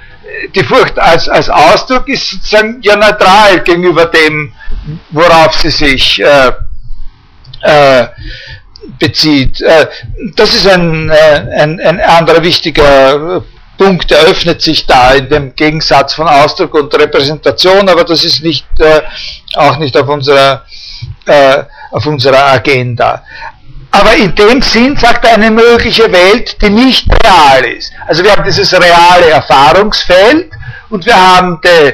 [0.56, 4.54] die Furcht als, als Ausdruck ist sozusagen ja neutral gegenüber dem,
[5.12, 6.52] worauf sie sich äh,
[7.62, 8.08] äh,
[8.98, 9.62] bezieht.
[9.62, 9.88] Äh,
[10.36, 13.44] das ist ein, äh, ein, ein anderer wichtiger
[13.78, 18.44] Punkt, der öffnet sich da in dem Gegensatz von Ausdruck und Repräsentation, aber das ist
[18.44, 19.02] nicht, äh,
[19.56, 20.66] auch nicht auf unserer,
[21.92, 23.24] auf unserer Agenda.
[23.92, 27.92] Aber in dem Sinn sagt er eine mögliche Welt, die nicht real ist.
[28.08, 30.50] Also wir haben dieses reale Erfahrungsfeld
[30.90, 31.94] und wir haben die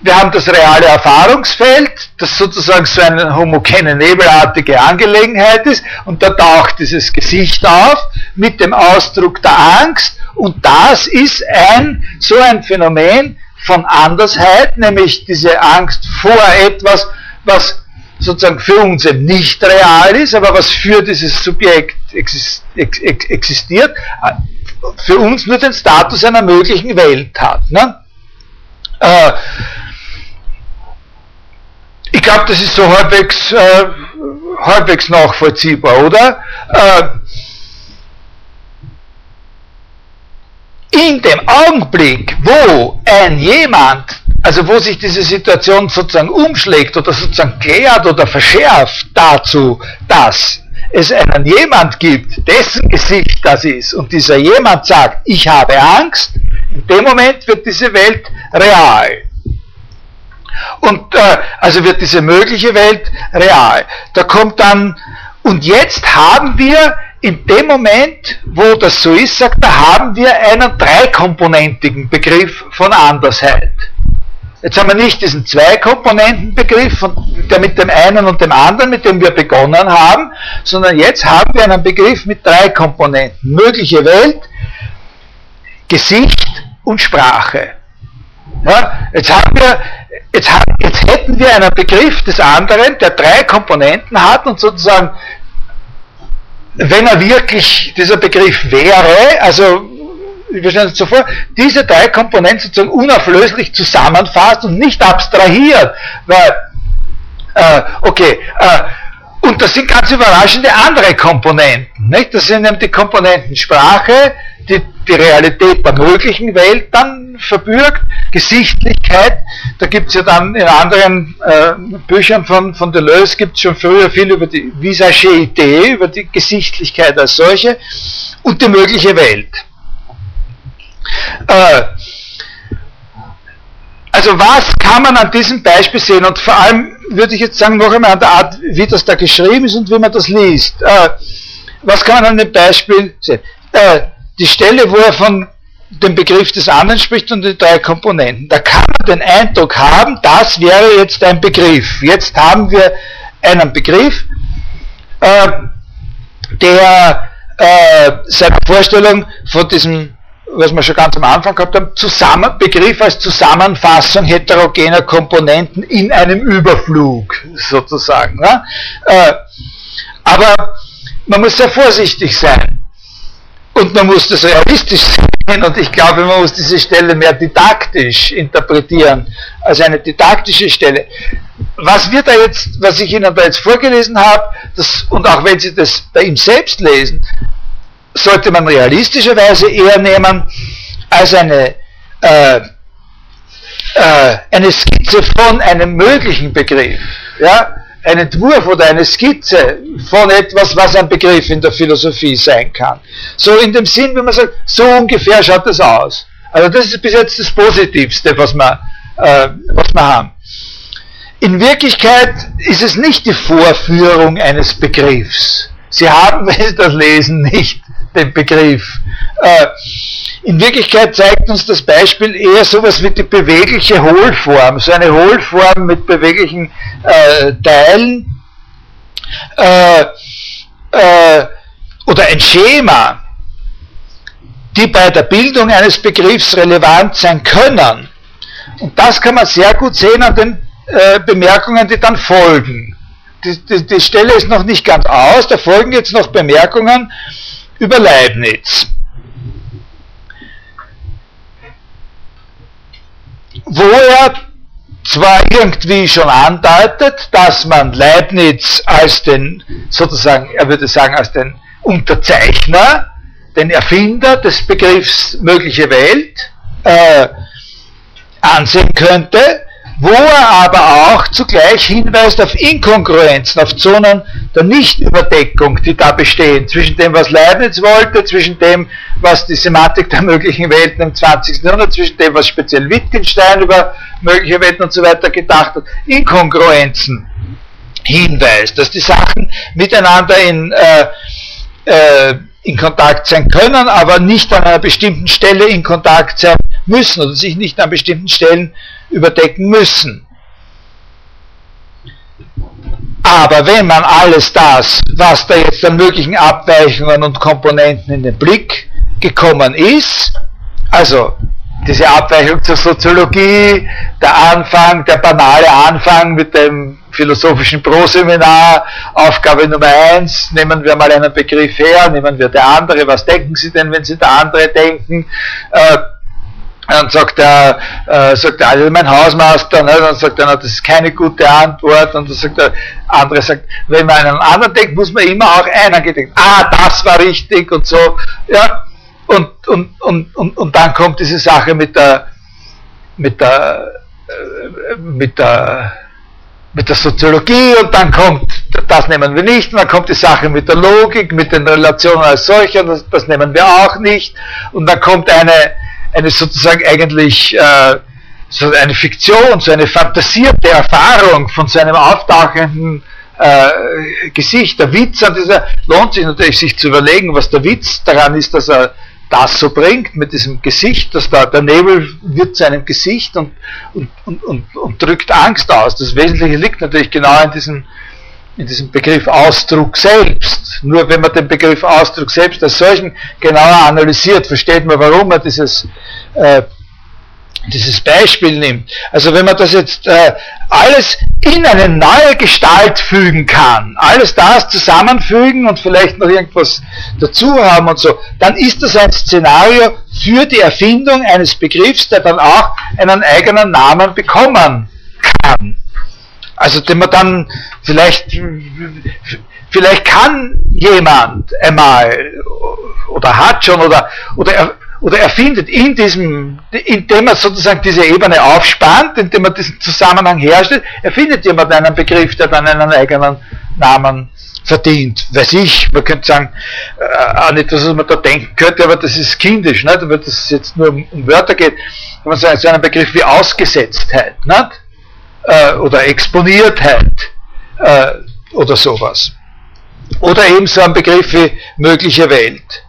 [0.00, 6.30] wir haben das reale Erfahrungsfeld, das sozusagen so eine homogene, nebelartige Angelegenheit ist, und da
[6.30, 7.98] taucht dieses Gesicht auf
[8.36, 15.24] mit dem Ausdruck der Angst, und das ist ein, so ein Phänomen von Andersheit, nämlich
[15.24, 17.06] diese Angst vor etwas,
[17.44, 17.82] was
[18.20, 23.96] sozusagen für uns eben nicht real ist, aber was für dieses Subjekt existiert,
[25.04, 27.68] für uns nur den Status einer möglichen Welt hat.
[27.70, 27.96] Ne?
[29.00, 29.32] Äh,
[32.12, 33.86] ich glaube, das ist so halbwegs, äh,
[34.60, 36.42] halbwegs nachvollziehbar, oder?
[36.72, 37.02] Äh,
[40.90, 47.58] in dem Augenblick, wo ein jemand, also wo sich diese Situation sozusagen umschlägt oder sozusagen
[47.58, 54.38] klärt oder verschärft dazu, dass es einen jemand gibt, dessen Gesicht das ist und dieser
[54.38, 56.32] jemand sagt, ich habe Angst,
[56.70, 59.27] in dem Moment wird diese Welt real.
[60.80, 63.84] Und äh, also wird diese mögliche Welt real.
[64.14, 64.96] Da kommt dann,
[65.42, 70.30] und jetzt haben wir in dem Moment, wo das so ist, sagt er, haben wir
[70.40, 73.72] einen dreikomponentigen Begriff von Andersheit.
[74.62, 77.04] Jetzt haben wir nicht diesen Zweikomponentenbegriff,
[77.48, 80.32] der mit dem einen und dem anderen, mit dem wir begonnen haben,
[80.64, 83.54] sondern jetzt haben wir einen Begriff mit drei Komponenten.
[83.54, 84.40] Mögliche Welt,
[85.86, 87.74] Gesicht und Sprache.
[88.64, 89.80] Ja, jetzt haben wir
[90.34, 95.10] Jetzt, jetzt hätten wir einen Begriff des anderen, der drei Komponenten hat und sozusagen,
[96.74, 99.88] wenn er wirklich dieser Begriff wäre, also
[100.50, 101.24] wir stellen uns so vor,
[101.56, 105.94] diese drei Komponenten sozusagen unauflöslich zusammenfasst und nicht abstrahiert,
[106.26, 106.54] weil,
[107.54, 108.82] äh, okay, äh,
[109.40, 112.08] und das sind ganz überraschende andere Komponenten.
[112.08, 112.34] Nicht?
[112.34, 114.34] Das sind nämlich die Komponenten Sprache,
[114.68, 118.02] die, die Realität der möglichen Welt dann verbürgt,
[118.32, 119.40] Gesichtlichkeit,
[119.78, 121.72] da gibt es ja dann in anderen äh,
[122.06, 127.18] Büchern von, von Deleuze gibt es schon früher viel über die Visagéité, über die Gesichtlichkeit
[127.18, 127.78] als solche
[128.42, 129.48] und die mögliche Welt.
[131.46, 131.82] Äh,
[134.12, 137.76] also was kann man an diesem Beispiel sehen und vor allem würde ich jetzt sagen
[137.76, 140.82] noch einmal an der Art, wie das da geschrieben ist und wie man das liest.
[140.82, 141.10] Äh,
[141.82, 143.40] was kann man an dem Beispiel sehen?
[143.72, 144.00] Äh,
[144.38, 145.48] die Stelle, wo er von
[145.90, 148.48] dem Begriff des anderen spricht und die drei Komponenten.
[148.48, 152.02] Da kann man den Eindruck haben, das wäre jetzt ein Begriff.
[152.02, 152.92] Jetzt haben wir
[153.42, 154.24] einen Begriff,
[155.20, 155.48] äh,
[156.60, 160.14] der äh, seine Vorstellung von diesem,
[160.52, 166.12] was wir schon ganz am Anfang gehabt haben, Zusammen Begriff als Zusammenfassung heterogener Komponenten in
[166.12, 168.38] einem Überflug sozusagen.
[168.38, 168.62] Ne?
[169.06, 169.32] Äh,
[170.24, 170.74] aber
[171.26, 172.77] man muss sehr vorsichtig sein
[173.78, 175.00] und man muss das realistisch
[175.46, 179.26] sehen und ich glaube, man muss diese Stelle mehr didaktisch interpretieren
[179.62, 181.06] als eine didaktische Stelle.
[181.76, 184.44] Was wir da jetzt, was ich Ihnen da jetzt vorgelesen habe,
[184.76, 187.24] das, und auch wenn Sie das bei ihm selbst lesen,
[188.14, 190.48] sollte man realistischerweise eher nehmen
[191.10, 191.74] als eine,
[192.20, 197.00] äh, äh, eine Skizze von einem möglichen Begriff.
[197.38, 197.77] Ja?
[198.04, 199.78] Ein Entwurf oder eine Skizze
[200.08, 203.00] von etwas, was ein Begriff in der Philosophie sein kann.
[203.36, 206.26] So in dem Sinn, wenn man sagt, so ungefähr schaut das aus.
[206.52, 208.80] Also das ist bis jetzt das Positivste, was wir,
[209.16, 210.30] äh, was wir haben.
[211.40, 215.70] In Wirklichkeit ist es nicht die Vorführung eines Begriffs.
[215.90, 217.80] Sie haben, wenn Sie das lesen, nicht
[218.14, 218.98] den Begriff.
[219.42, 219.66] Äh,
[220.42, 225.86] in Wirklichkeit zeigt uns das Beispiel eher sowas wie die bewegliche Hohlform, so eine Hohlform
[225.86, 226.70] mit beweglichen
[227.02, 228.26] äh, Teilen
[229.56, 230.02] äh,
[230.92, 231.46] äh,
[232.06, 233.20] oder ein Schema,
[234.76, 238.08] die bei der Bildung eines Begriffs relevant sein können.
[238.80, 242.96] Und das kann man sehr gut sehen an den äh, Bemerkungen, die dann folgen.
[243.44, 247.12] Die, die, die Stelle ist noch nicht ganz aus, da folgen jetzt noch Bemerkungen
[247.78, 248.86] über Leibniz.
[253.70, 254.34] Wo er
[255.04, 261.54] zwar irgendwie schon andeutet, dass man Leibniz als den, sozusagen, er würde sagen, als den
[261.82, 263.10] Unterzeichner,
[263.56, 266.38] den Erfinder des Begriffs mögliche Welt
[266.84, 267.28] äh,
[268.40, 269.62] ansehen könnte,
[270.00, 270.80] wo er aber
[271.12, 274.22] auch zugleich hinweist auf Inkongruenzen, auf Zonen
[274.54, 280.08] der Nichtüberdeckung, die da bestehen, zwischen dem, was Leibniz wollte, zwischen dem, was die Semantik
[280.10, 281.64] der möglichen Welten im 20.
[281.64, 287.28] Jahrhundert, zwischen dem, was speziell Wittgenstein über mögliche Welten und so weiter gedacht hat, Inkongruenzen
[288.04, 291.06] hinweist, dass die Sachen miteinander in, äh,
[291.84, 297.22] äh, in Kontakt sein können, aber nicht an einer bestimmten Stelle in Kontakt sein müssen
[297.22, 298.72] oder sich nicht an bestimmten Stellen
[299.10, 300.26] überdecken müssen.
[303.22, 308.38] Aber wenn man alles das, was da jetzt an möglichen Abweichungen und Komponenten in den
[308.38, 308.90] Blick
[309.20, 310.32] gekommen ist,
[310.90, 311.36] also
[311.86, 313.88] diese Abweichung zur Soziologie,
[314.20, 318.84] der Anfang, der banale Anfang mit dem philosophischen Proseminar,
[319.14, 323.54] Aufgabe Nummer eins, nehmen wir mal einen Begriff her, nehmen wir der andere, was denken
[323.54, 325.26] Sie denn, wenn Sie der andere denken?
[325.70, 325.98] Äh,
[326.88, 329.92] dann sagt er, äh, sagt er, also mein Hausmeister, ne?
[329.98, 332.14] dann sagt er, na, das ist keine gute Antwort.
[332.14, 332.72] Und dann sagt der
[333.06, 336.32] andere, sagt, wenn man einen anderen denkt, muss man immer auch einen gedenken.
[336.34, 338.16] Ah, das war richtig und so.
[338.48, 338.84] Ja,
[339.26, 342.28] und, und, und, und, und dann kommt diese Sache mit der,
[343.18, 343.92] mit der,
[344.26, 345.92] äh, mit der,
[346.72, 348.50] mit der Soziologie und dann kommt,
[348.86, 352.22] das nehmen wir nicht, und dann kommt die Sache mit der Logik, mit den Relationen
[352.22, 354.34] als solcher, das, das nehmen wir auch nicht,
[354.72, 355.52] und dann kommt eine,
[356.18, 357.96] eine sozusagen eigentlich äh,
[358.48, 363.02] so eine Fiktion, so eine fantasierte Erfahrung von so einem auftauchenden
[363.38, 364.78] äh, Gesicht.
[364.78, 368.52] Der Witz an dieser lohnt sich natürlich, sich zu überlegen, was der Witz daran ist,
[368.54, 368.94] dass er
[369.30, 373.52] das so bringt mit diesem Gesicht, dass da der Nebel wird zu einem Gesicht und,
[373.92, 375.96] und, und, und, und drückt Angst aus.
[375.96, 377.84] Das Wesentliche liegt natürlich genau in diesem
[378.58, 380.80] in diesem Begriff Ausdruck selbst.
[380.82, 385.40] Nur wenn man den Begriff Ausdruck selbst als solchen genauer analysiert, versteht man, warum man
[385.40, 385.86] dieses,
[386.34, 386.62] äh,
[387.72, 388.90] dieses Beispiel nimmt.
[389.12, 390.32] Also wenn man das jetzt äh,
[390.68, 396.82] alles in eine neue Gestalt fügen kann, alles das zusammenfügen und vielleicht noch irgendwas
[397.20, 402.20] dazu haben und so, dann ist das ein Szenario für die Erfindung eines Begriffs, der
[402.20, 404.88] dann auch einen eigenen Namen bekommen
[405.42, 405.76] kann.
[406.58, 407.48] Also den man dann
[407.82, 408.36] vielleicht,
[409.70, 412.32] vielleicht kann jemand einmal
[413.08, 419.18] oder hat schon oder, oder, oder erfindet in diesem, indem er sozusagen diese Ebene aufspannt,
[419.18, 423.36] indem er diesen Zusammenhang herstellt, erfindet jemand einen Begriff, der dann einen eigenen
[423.76, 424.28] Namen
[424.64, 425.26] verdient.
[425.32, 426.50] Weiß ich, man könnte sagen,
[426.98, 430.08] äh, auch nicht, was man da denken könnte, aber das ist kindisch, nicht?
[430.08, 431.74] weil das jetzt nur um, um Wörter geht.
[432.22, 434.87] Wenn man sagt, so einen Begriff wie Ausgesetztheit, nicht?
[435.48, 437.12] Äh, oder Exponiertheit
[437.78, 438.12] äh,
[438.52, 439.32] oder sowas.
[440.20, 442.84] Oder eben so ein Begriff wie mögliche Welt.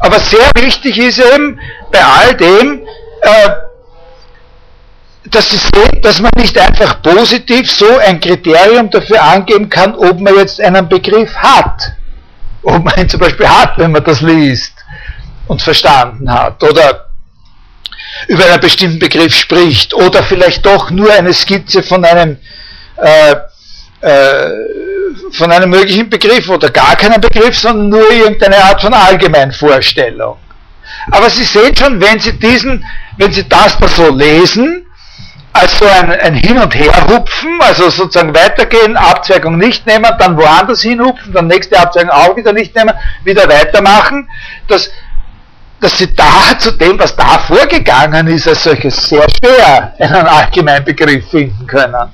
[0.00, 1.58] Aber sehr wichtig ist eben
[1.92, 2.86] bei all dem,
[3.22, 3.50] äh,
[5.30, 5.70] dass, es,
[6.02, 10.88] dass man nicht einfach positiv so ein Kriterium dafür angeben kann, ob man jetzt einen
[10.88, 11.92] Begriff hat.
[12.62, 14.72] Ob man ihn zum Beispiel hat, wenn man das liest
[15.46, 16.62] und verstanden hat.
[16.62, 17.07] Oder
[18.26, 19.94] über einen bestimmten Begriff spricht.
[19.94, 22.38] Oder vielleicht doch nur eine Skizze von einem
[22.96, 23.36] äh,
[24.00, 24.50] äh,
[25.32, 30.36] von einem möglichen Begriff oder gar keinen Begriff, sondern nur irgendeine Art von Allgemeinvorstellung.
[31.10, 32.84] Aber Sie sehen schon, wenn Sie diesen,
[33.16, 34.86] wenn Sie das mal so lesen,
[35.52, 40.82] als so ein, ein Hin- und Herhupfen, also sozusagen weitergehen, Abzweigung nicht nehmen, dann woanders
[40.82, 44.28] hinhupfen, dann nächste Abzweigung auch wieder nicht nehmen, wieder weitermachen,
[44.68, 44.90] dass,
[45.80, 50.84] dass Sie da zu dem, was da vorgegangen ist, als solches sehr schwer einen allgemeinen
[50.84, 52.12] Begriff finden können.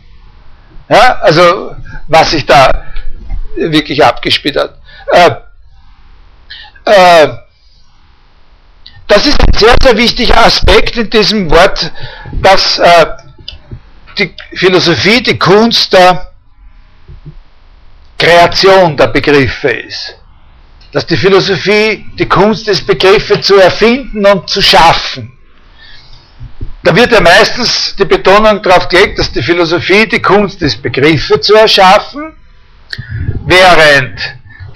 [0.88, 1.74] Ja, also
[2.08, 2.70] was sich da
[3.56, 4.78] wirklich abgespielt hat.
[5.10, 5.30] Äh,
[6.84, 7.28] äh,
[9.06, 11.90] das ist ein sehr, sehr wichtiger Aspekt in diesem Wort,
[12.32, 13.06] dass äh,
[14.18, 16.30] die Philosophie die Kunst der
[18.18, 20.16] Kreation der Begriffe ist.
[20.94, 25.32] Dass die Philosophie die Kunst ist, Begriffe zu erfinden und zu schaffen.
[26.84, 31.40] Da wird ja meistens die Betonung darauf gelegt, dass die Philosophie die Kunst ist, Begriffe
[31.40, 32.36] zu erschaffen,
[33.44, 34.20] während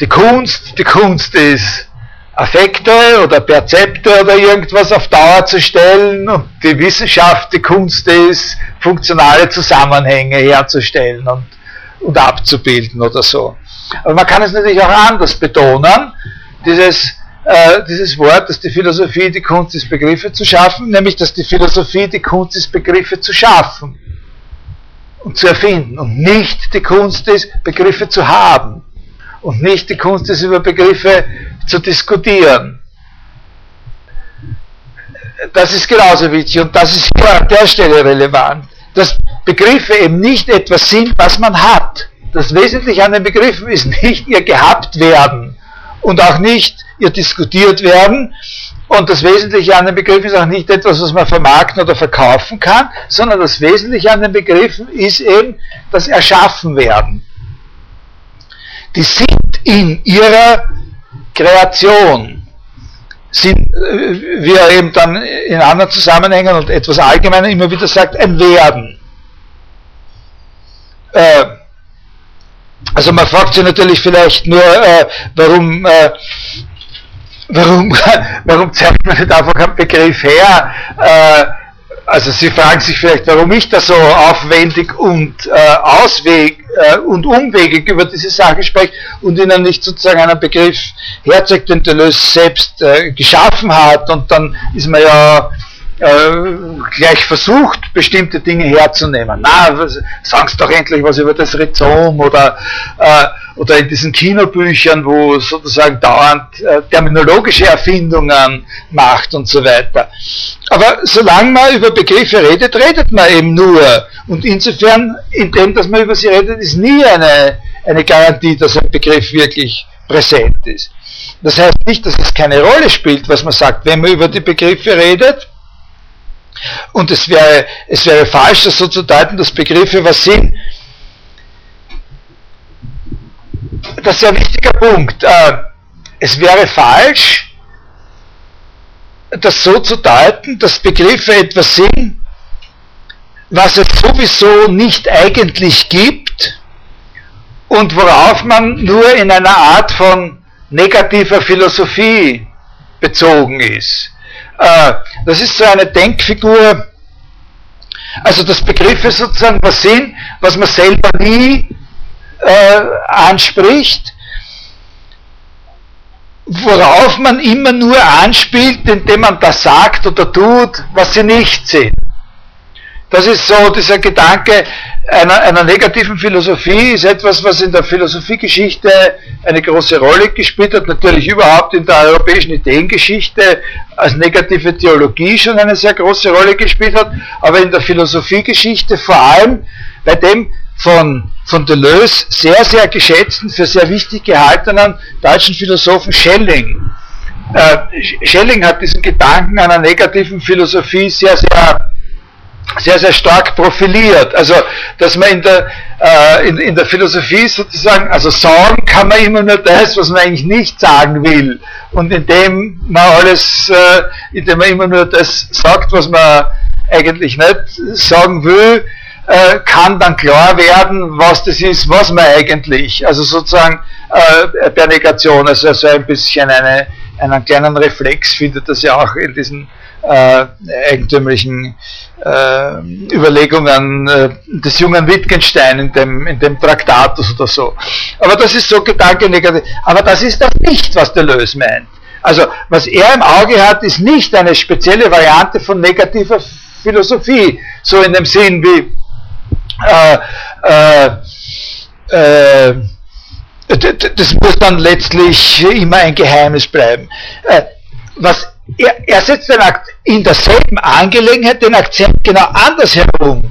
[0.01, 1.87] die Kunst die Kunst ist,
[2.35, 8.57] Affekte oder Perzepte oder irgendwas auf Dauer zu stellen und die Wissenschaft die Kunst ist,
[8.81, 11.47] funktionale Zusammenhänge herzustellen und,
[12.01, 13.57] und abzubilden oder so.
[14.05, 16.13] Aber man kann es natürlich auch anders betonen,
[16.65, 21.33] dieses, äh, dieses Wort, dass die Philosophie die Kunst ist, Begriffe zu schaffen, nämlich dass
[21.33, 23.99] die Philosophie die Kunst ist, Begriffe zu schaffen
[25.21, 28.83] und zu erfinden und nicht die Kunst ist, Begriffe zu haben
[29.41, 31.25] und nicht die Kunst ist, über Begriffe
[31.67, 32.81] zu diskutieren.
[35.53, 40.21] Das ist genauso wichtig und das ist hier an der Stelle relevant, dass Begriffe eben
[40.21, 42.09] nicht etwas sind, was man hat.
[42.33, 45.57] Das Wesentliche an den Begriffen ist nicht ihr gehabt werden
[46.03, 48.35] und auch nicht ihr diskutiert werden.
[48.89, 52.59] Und das Wesentliche an den Begriffen ist auch nicht etwas, was man vermarkten oder verkaufen
[52.59, 55.57] kann, sondern das Wesentliche an den Begriffen ist eben
[55.91, 57.23] das Erschaffen werden.
[58.97, 60.65] Die sind in ihrer
[61.35, 62.43] Kreation
[63.31, 68.17] sind, äh, wie er eben dann in anderen Zusammenhängen und etwas allgemeiner immer wieder sagt,
[68.17, 68.99] ein Werden.
[71.13, 71.58] Äh,
[72.95, 76.11] also man fragt sich natürlich vielleicht nur, äh, warum, äh,
[77.49, 77.93] warum,
[78.45, 80.75] warum zeigt man nicht einfach einen Begriff her?
[80.99, 81.45] Äh,
[82.07, 87.27] also Sie fragen sich vielleicht, warum ich da so aufwendig und äh, ausweg äh, und
[87.27, 90.79] umwegig über diese Sache spreche und Ihnen nicht sozusagen einen Begriff
[91.25, 95.51] herzeigt, den Deleuze selbst äh, geschaffen hat und dann ist man ja
[95.99, 99.41] gleich versucht, bestimmte Dinge herzunehmen.
[99.43, 99.89] Na,
[100.23, 102.57] sagen Sie doch endlich was über das Rhizom oder,
[102.99, 103.25] äh,
[103.57, 110.09] oder in diesen Kinobüchern, wo sozusagen dauernd äh, terminologische Erfindungen macht und so weiter.
[110.71, 114.07] Aber solange man über Begriffe redet, redet man eben nur.
[114.29, 118.89] Und insofern, indem dass man über sie redet, ist nie eine, eine Garantie, dass ein
[118.91, 120.91] Begriff wirklich präsent ist.
[121.43, 124.41] Das heißt nicht, dass es keine Rolle spielt, was man sagt, wenn man über die
[124.41, 125.49] Begriffe redet,
[126.93, 130.55] und es wäre, es wäre falsch, das so zu deuten, dass Begriffe was sind.
[134.03, 135.23] Das ist ein wichtiger Punkt.
[135.23, 135.59] Äh,
[136.21, 137.55] es wäre falsch,
[139.31, 142.21] das so zu deuten, dass Begriffe etwas sind,
[143.51, 146.59] was es sowieso nicht eigentlich gibt
[147.69, 152.47] und worauf man nur in einer Art von negativer Philosophie
[153.01, 154.11] bezogen ist.
[154.59, 154.93] Äh,
[155.25, 156.87] das ist so eine Denkfigur,
[158.25, 161.69] also das Begriffe sozusagen was sind, was man selber nie
[162.41, 164.13] äh, anspricht,
[166.47, 171.93] worauf man immer nur anspielt, indem man das sagt oder tut, was sie nicht sind.
[173.11, 174.65] Das ist so dieser Gedanke
[175.09, 178.91] einer, einer negativen Philosophie, ist etwas, was in der Philosophiegeschichte
[179.45, 183.63] eine große Rolle gespielt hat, natürlich überhaupt in der europäischen Ideengeschichte
[183.97, 189.17] als negative Theologie schon eine sehr große Rolle gespielt hat, aber in der Philosophiegeschichte vor
[189.17, 189.65] allem
[190.05, 196.91] bei dem von, von Deleuze sehr, sehr geschätzten, für sehr wichtig gehaltenen deutschen Philosophen Schelling.
[197.55, 201.91] Äh, Schelling hat diesen Gedanken einer negativen Philosophie sehr, sehr
[202.79, 204.35] sehr, sehr stark profiliert.
[204.35, 204.55] Also,
[204.99, 205.67] dass man in der,
[206.01, 210.23] äh, in, in der Philosophie sozusagen, also sagen kann man immer nur das, was man
[210.23, 211.61] eigentlich nicht sagen will.
[211.93, 216.47] Und indem man alles, äh, indem man immer nur das sagt, was man
[216.91, 217.57] eigentlich nicht
[217.95, 218.85] sagen will,
[219.27, 223.81] äh, kann dann klar werden, was das ist, was man eigentlich, also sozusagen
[224.11, 226.87] äh, per Negation, also so ein bisschen eine,
[227.19, 229.69] einen kleinen Reflex findet das ja auch in diesen
[230.03, 230.47] äh,
[230.91, 231.75] eigentümlichen
[232.25, 237.75] äh, Überlegungen äh, des jungen Wittgenstein in dem, in dem Traktatus oder so.
[238.21, 239.63] Aber das ist so Gedanke negativ.
[239.85, 241.89] Aber das ist das nicht, was Deleuze meint.
[242.23, 246.41] Also, was er im Auge hat, ist nicht eine spezielle Variante von negativer
[246.83, 248.93] Philosophie, so in dem Sinn wie
[249.87, 250.19] äh,
[250.63, 251.11] äh,
[252.11, 252.75] äh
[253.69, 257.09] das muss dann letztlich immer ein Geheimnis bleiben.
[257.45, 257.63] Äh,
[258.17, 259.59] was er, er setzt den
[260.05, 263.45] in derselben Angelegenheit den Akzent genau andersherum.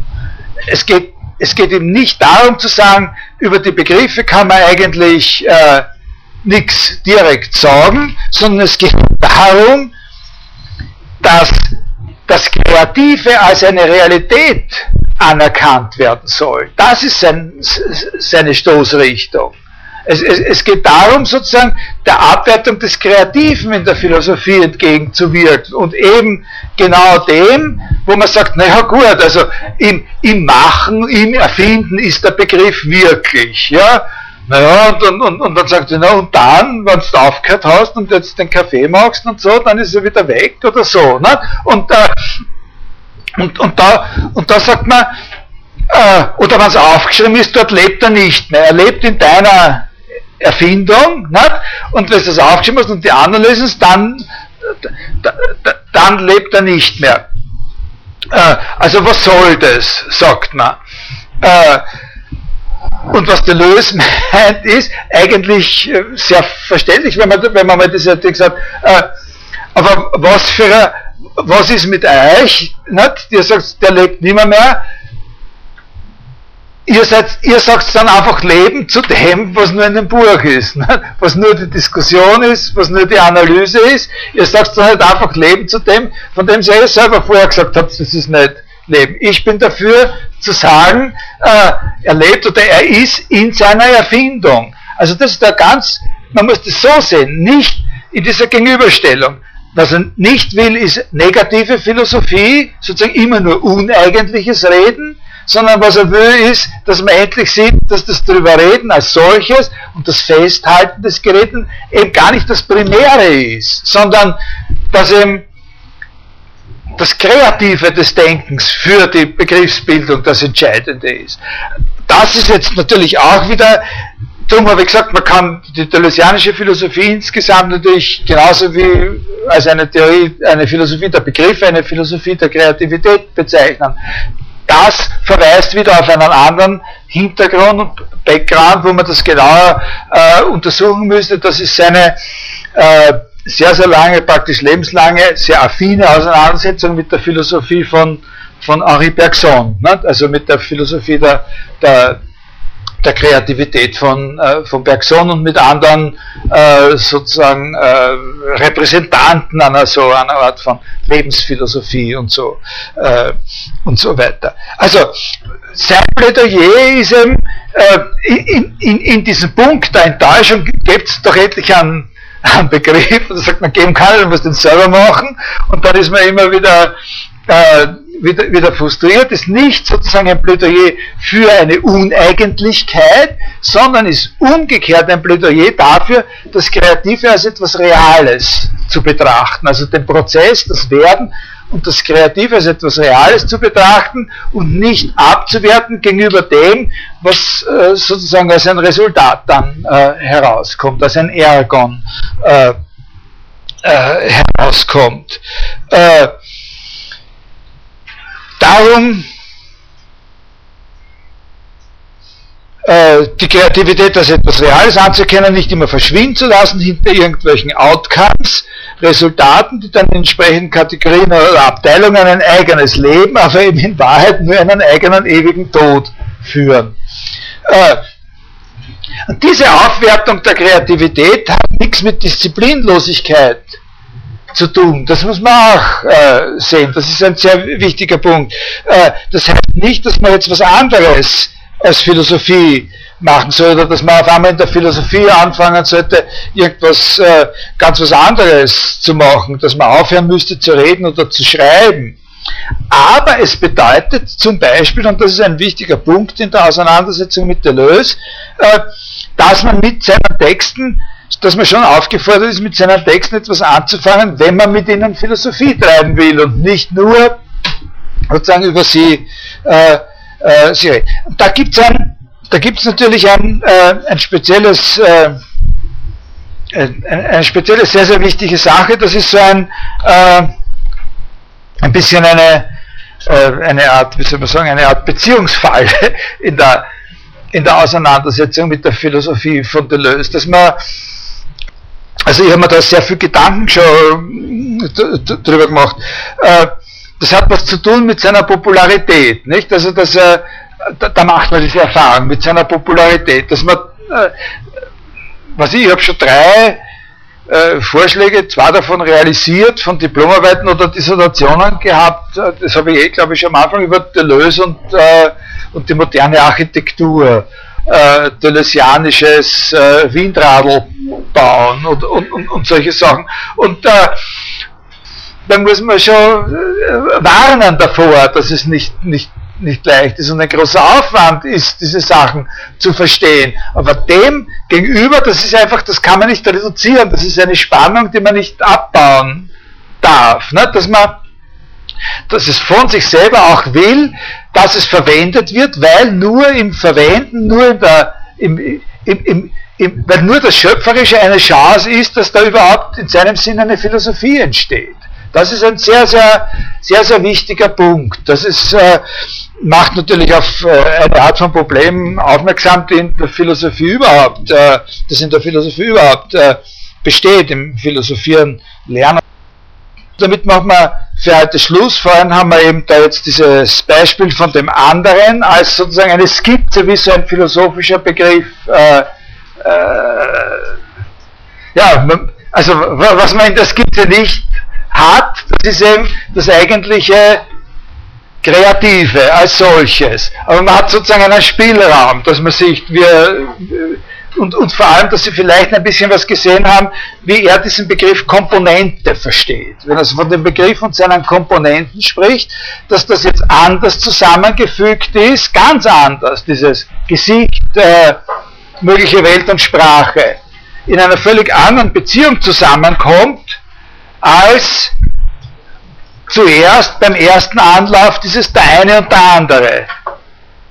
[0.68, 5.48] Es geht, es geht ihm nicht darum zu sagen, über die Begriffe kann man eigentlich
[5.48, 5.84] äh,
[6.44, 9.94] nichts direkt sagen, sondern es geht darum,
[11.22, 11.49] dass
[12.27, 14.65] das Kreative als eine Realität
[15.18, 16.72] anerkannt werden soll.
[16.76, 17.53] Das ist sein,
[18.19, 19.53] seine Stoßrichtung.
[20.06, 21.76] Es, es, es, geht darum, sozusagen
[22.06, 26.45] der Abwertung des Kreativen in der Philosophie entgegenzuwirken und eben
[26.78, 29.41] genau dem, wo man sagt, naja gut, also
[29.80, 34.06] im, im Machen, im Erfinden ist der Begriff wirklich, ja.
[34.49, 37.98] Naja, und, und, und, und dann sagt er, na und dann, wenn du aufgehört hast
[37.98, 41.19] und jetzt den Kaffee machst und so, dann ist er wieder weg oder so.
[41.19, 41.40] Ne?
[41.65, 42.07] Und, äh,
[43.41, 45.06] und, und, da, und da sagt man,
[45.90, 48.68] äh, oder wenn es aufgeschrieben ist, dort lebt er nicht mehr.
[48.68, 49.86] Er lebt in deiner
[50.39, 51.51] Erfindung, nicht?
[51.91, 54.23] und wenn du es aufgeschrieben hast und die anderen lesen es, dann,
[55.93, 57.30] dann lebt er nicht mehr.
[58.31, 60.76] Äh, also was soll das, sagt man.
[61.41, 61.80] Äh,
[63.14, 63.97] und was Deleuze
[64.34, 69.03] meint, ist eigentlich äh, sehr verständlich, wenn man, wenn man mal das gesagt äh,
[69.73, 70.89] aber was für ein,
[71.35, 72.76] was ist mit euch?
[72.89, 73.31] Nicht?
[73.31, 74.84] Der sagt, der lebt nimmer mehr,
[76.88, 80.76] ihr, seid, ihr sagt dann einfach Leben zu dem, was nur in dem Buch ist,
[80.76, 81.03] ne?
[81.19, 84.09] was nur die Diskussion ist, was nur die Analyse ist.
[84.34, 87.91] Ihr sagt dann halt einfach Leben zu dem, von dem ihr selber vorher gesagt habt,
[87.91, 88.53] das ist nicht
[88.88, 89.18] Leben.
[89.19, 91.72] Ich bin dafür zu sagen, äh,
[92.03, 94.73] er lebt oder er ist in seiner Erfindung.
[94.97, 95.99] Also das ist da ganz,
[96.31, 99.38] man muss das so sehen, nicht in dieser Gegenüberstellung.
[99.76, 105.18] Was er nicht will, ist negative Philosophie, sozusagen immer nur uneigentliches Reden,
[105.48, 109.72] sondern was er will ist, dass man endlich sieht, dass das drüber reden als solches
[109.95, 114.36] und das Festhalten des Geräten eben gar nicht das Primäre ist, sondern
[114.91, 115.44] dass eben
[116.98, 121.40] das Kreative des Denkens für die Begriffsbildung das Entscheidende ist.
[122.07, 123.84] Das ist jetzt natürlich auch wieder,
[124.49, 129.90] darum habe ich gesagt, man kann die deleuzianische Philosophie insgesamt natürlich genauso wie als eine
[129.90, 133.95] Theorie, eine Philosophie der Begriffe, eine Philosophie der Kreativität bezeichnen
[134.68, 139.81] das verweist wieder auf einen anderen Hintergrund und Background, wo man das genauer
[140.11, 141.39] äh, untersuchen müsste.
[141.39, 142.15] Das ist seine
[142.73, 143.14] äh,
[143.45, 148.22] sehr, sehr lange, praktisch lebenslange, sehr affine Auseinandersetzung mit der Philosophie von,
[148.60, 149.99] von Henri Bergson, ne?
[150.03, 151.45] also mit der Philosophie der,
[151.81, 152.19] der,
[153.08, 156.18] der Kreativität von, äh, von Bergson und mit anderen
[156.52, 158.10] äh, sozusagen äh,
[158.62, 162.58] Repräsentanten einer so einer Art von Lebensphilosophie und so
[162.96, 163.32] äh,
[163.86, 164.56] und so weiter.
[164.78, 165.00] Also
[165.74, 167.38] sein Plädoyer ist eben
[167.74, 172.10] äh, in, in, in diesem Punkt der Enttäuschung gibt es doch endlich einen,
[172.42, 175.38] einen Begriff, da sagt man, geben kann, man muss den selber machen
[175.70, 176.94] und dann ist man immer wieder
[177.48, 177.88] äh,
[178.22, 185.22] wieder, wieder frustriert, ist nicht sozusagen ein Plädoyer für eine Uneigentlichkeit, sondern ist umgekehrt ein
[185.22, 191.34] Plädoyer dafür, das Kreative als etwas Reales zu betrachten, also den Prozess, das Werden
[191.72, 196.91] und das Kreative als etwas Reales zu betrachten und nicht abzuwerten gegenüber dem,
[197.22, 202.02] was äh, sozusagen als ein Resultat dann äh, herauskommt, als ein Ergon
[202.44, 202.73] äh,
[203.84, 205.39] äh herauskommt.
[208.60, 209.24] Darum,
[212.84, 218.66] äh, die Kreativität als etwas Reales anzuerkennen, nicht immer verschwinden zu lassen hinter irgendwelchen Outcomes,
[219.02, 224.42] Resultaten, die dann in entsprechenden Kategorien oder Abteilungen ein eigenes Leben, aber eben in Wahrheit
[224.42, 226.12] nur einen eigenen ewigen Tod
[226.42, 226.96] führen.
[227.66, 227.98] Äh,
[229.28, 233.64] und diese Aufwertung der Kreativität hat nichts mit Disziplinlosigkeit
[234.53, 235.06] zu tun.
[235.06, 236.91] Das muss man auch äh, sehen.
[236.94, 238.53] Das ist ein sehr wichtiger Punkt.
[238.86, 241.49] Äh, das heißt nicht, dass man jetzt was anderes
[241.80, 247.19] als Philosophie machen soll oder dass man auf einmal in der Philosophie anfangen sollte, irgendwas
[247.19, 247.48] äh,
[247.78, 252.18] ganz was anderes zu machen, dass man aufhören müsste zu reden oder zu schreiben.
[252.90, 257.65] Aber es bedeutet zum Beispiel, und das ist ein wichtiger Punkt in der Auseinandersetzung mit
[257.65, 258.15] Deleuze,
[258.60, 258.80] äh,
[259.36, 261.02] dass man mit seinen Texten,
[261.41, 265.77] dass man schon aufgefordert ist, mit seinen Texten etwas anzufangen, wenn man mit ihnen Philosophie
[265.77, 267.39] treiben will und nicht nur
[268.30, 269.27] sozusagen über sie,
[269.64, 269.97] äh,
[270.39, 271.07] äh, sie reden.
[271.38, 271.84] Da gibt es
[272.49, 275.31] da gibt es natürlich ein, äh, ein spezielles, äh,
[276.73, 279.69] ein, eine spezielle, sehr, sehr wichtige Sache, das ist so ein,
[280.05, 280.43] äh,
[281.81, 282.69] ein bisschen eine,
[283.26, 285.88] äh, eine Art, wie soll man sagen, eine Art Beziehungsfall
[286.39, 286.85] in der,
[287.51, 290.73] in der Auseinandersetzung mit der Philosophie von Deleuze, dass man,
[292.26, 294.80] also ich habe mir da sehr viel Gedanken schon
[295.44, 295.95] drüber gemacht.
[296.41, 296.68] Äh,
[297.19, 299.72] das hat was zu tun mit seiner Popularität, nicht?
[299.73, 300.44] Also dass er,
[300.99, 304.30] da, da macht man diese Erfahrung mit seiner Popularität, dass man, äh,
[305.56, 306.80] was ich, ich habe schon drei
[307.48, 312.38] äh, Vorschläge, zwei davon realisiert, von Diplomarbeiten oder Dissertationen gehabt.
[312.38, 315.31] Äh, das habe ich eh, glaube ich, am Anfang über Deleuze und, äh,
[315.73, 317.48] und die moderne Architektur,
[317.88, 320.84] äh, Deleuzianisches äh, Windradl
[321.34, 323.26] bauen und, und, und, und, solche Sachen.
[323.55, 323.89] Und äh,
[325.47, 330.41] da muss man schon äh, warnen davor, dass es nicht, nicht nicht leicht ist und
[330.41, 332.47] ein großer Aufwand ist, diese Sachen
[332.77, 333.53] zu verstehen.
[333.73, 338.11] Aber dem gegenüber, das ist einfach, das kann man nicht reduzieren, das ist eine Spannung,
[338.11, 339.49] die man nicht abbauen
[340.01, 340.51] darf.
[340.51, 340.69] Ne?
[340.73, 341.15] Dass man,
[342.30, 344.14] dass es von sich selber auch will,
[344.58, 348.58] dass es verwendet wird, weil nur im Verwenden, nur in der, im,
[349.06, 353.36] im, im, im, weil nur das Schöpferische eine Chance ist, dass da überhaupt in seinem
[353.36, 354.96] Sinn eine Philosophie entsteht.
[355.32, 356.48] Das ist ein sehr, sehr,
[356.82, 358.28] sehr, sehr wichtiger Punkt.
[358.28, 359.00] Das ist, äh,
[359.62, 364.80] macht natürlich auf äh, eine Art von Problem aufmerksam, die in der Philosophie überhaupt, äh,
[365.08, 366.56] das in der Philosophie überhaupt äh,
[367.04, 369.20] besteht, im Philosophieren, Lernen.
[370.19, 371.98] Damit machen wir für heute Schluss.
[371.98, 376.85] Vorhin haben wir eben da jetzt dieses Beispiel von dem anderen als sozusagen eine Skizze,
[376.88, 378.45] wie so ein philosophischer Begriff.
[378.68, 379.03] Äh, äh,
[381.76, 382.07] ja,
[382.52, 384.44] also was man in der Skizze nicht
[384.89, 387.41] hat, das ist eben das eigentliche
[388.41, 390.31] Kreative als solches.
[390.45, 393.48] Aber man hat sozusagen einen Spielraum, dass man sich, wir,
[394.38, 396.89] und, und vor allem, dass Sie vielleicht ein bisschen was gesehen haben,
[397.23, 399.77] wie er diesen Begriff Komponente versteht.
[399.85, 402.51] Wenn er von dem Begriff und seinen Komponenten spricht,
[402.88, 408.14] dass das jetzt anders zusammengefügt ist, ganz anders, dieses Gesicht, äh,
[408.81, 410.38] mögliche Welt und Sprache,
[410.85, 413.59] in einer völlig anderen Beziehung zusammenkommt,
[414.22, 414.91] als
[416.30, 419.85] zuerst beim ersten Anlauf dieses der eine und der andere.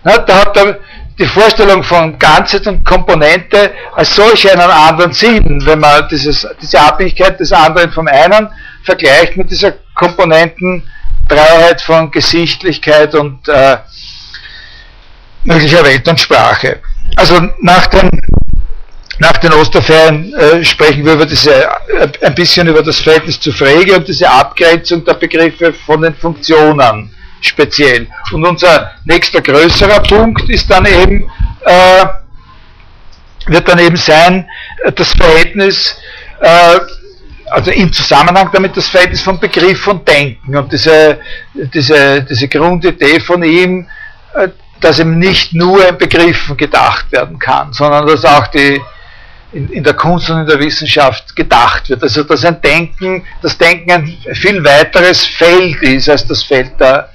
[0.05, 0.79] da hat er
[1.19, 6.81] die Vorstellung von Ganzheit und Komponente als solch einen anderen Sinn, wenn man dieses, diese
[6.81, 8.49] Abhängigkeit des anderen vom einen
[8.85, 13.79] vergleicht mit dieser Komponentenfreiheit von Gesichtlichkeit und äh,
[15.45, 16.81] möglicher Welt und Sprache.
[17.17, 18.11] Also nach den
[19.19, 23.51] nach den Osterferien äh, sprechen wir über diese, äh, ein bisschen über das Verhältnis zu
[23.51, 28.09] Frege und diese Abgrenzung der Begriffe von den Funktionen speziell.
[28.33, 31.31] Und unser nächster größerer Punkt ist dann eben,
[31.65, 32.07] äh,
[33.47, 34.49] wird dann eben sein,
[34.85, 35.97] äh, das Verhältnis,
[36.41, 36.79] äh,
[37.51, 41.21] also im Zusammenhang damit das Verhältnis von Begriff und Denken und diese,
[41.55, 43.89] diese, diese Grundidee von ihm,
[44.35, 44.49] äh,
[44.81, 48.81] dass eben nicht nur in Begriffen gedacht werden kann, sondern dass auch die,
[49.53, 52.03] in, in, der Kunst und in der Wissenschaft gedacht wird.
[52.03, 57.09] Also dass ein Denken, das Denken ein viel weiteres Feld ist als das Feld der,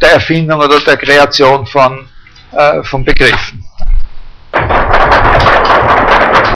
[0.00, 2.08] der Erfindung oder der Kreation von,
[2.52, 3.64] äh, von Begriffen.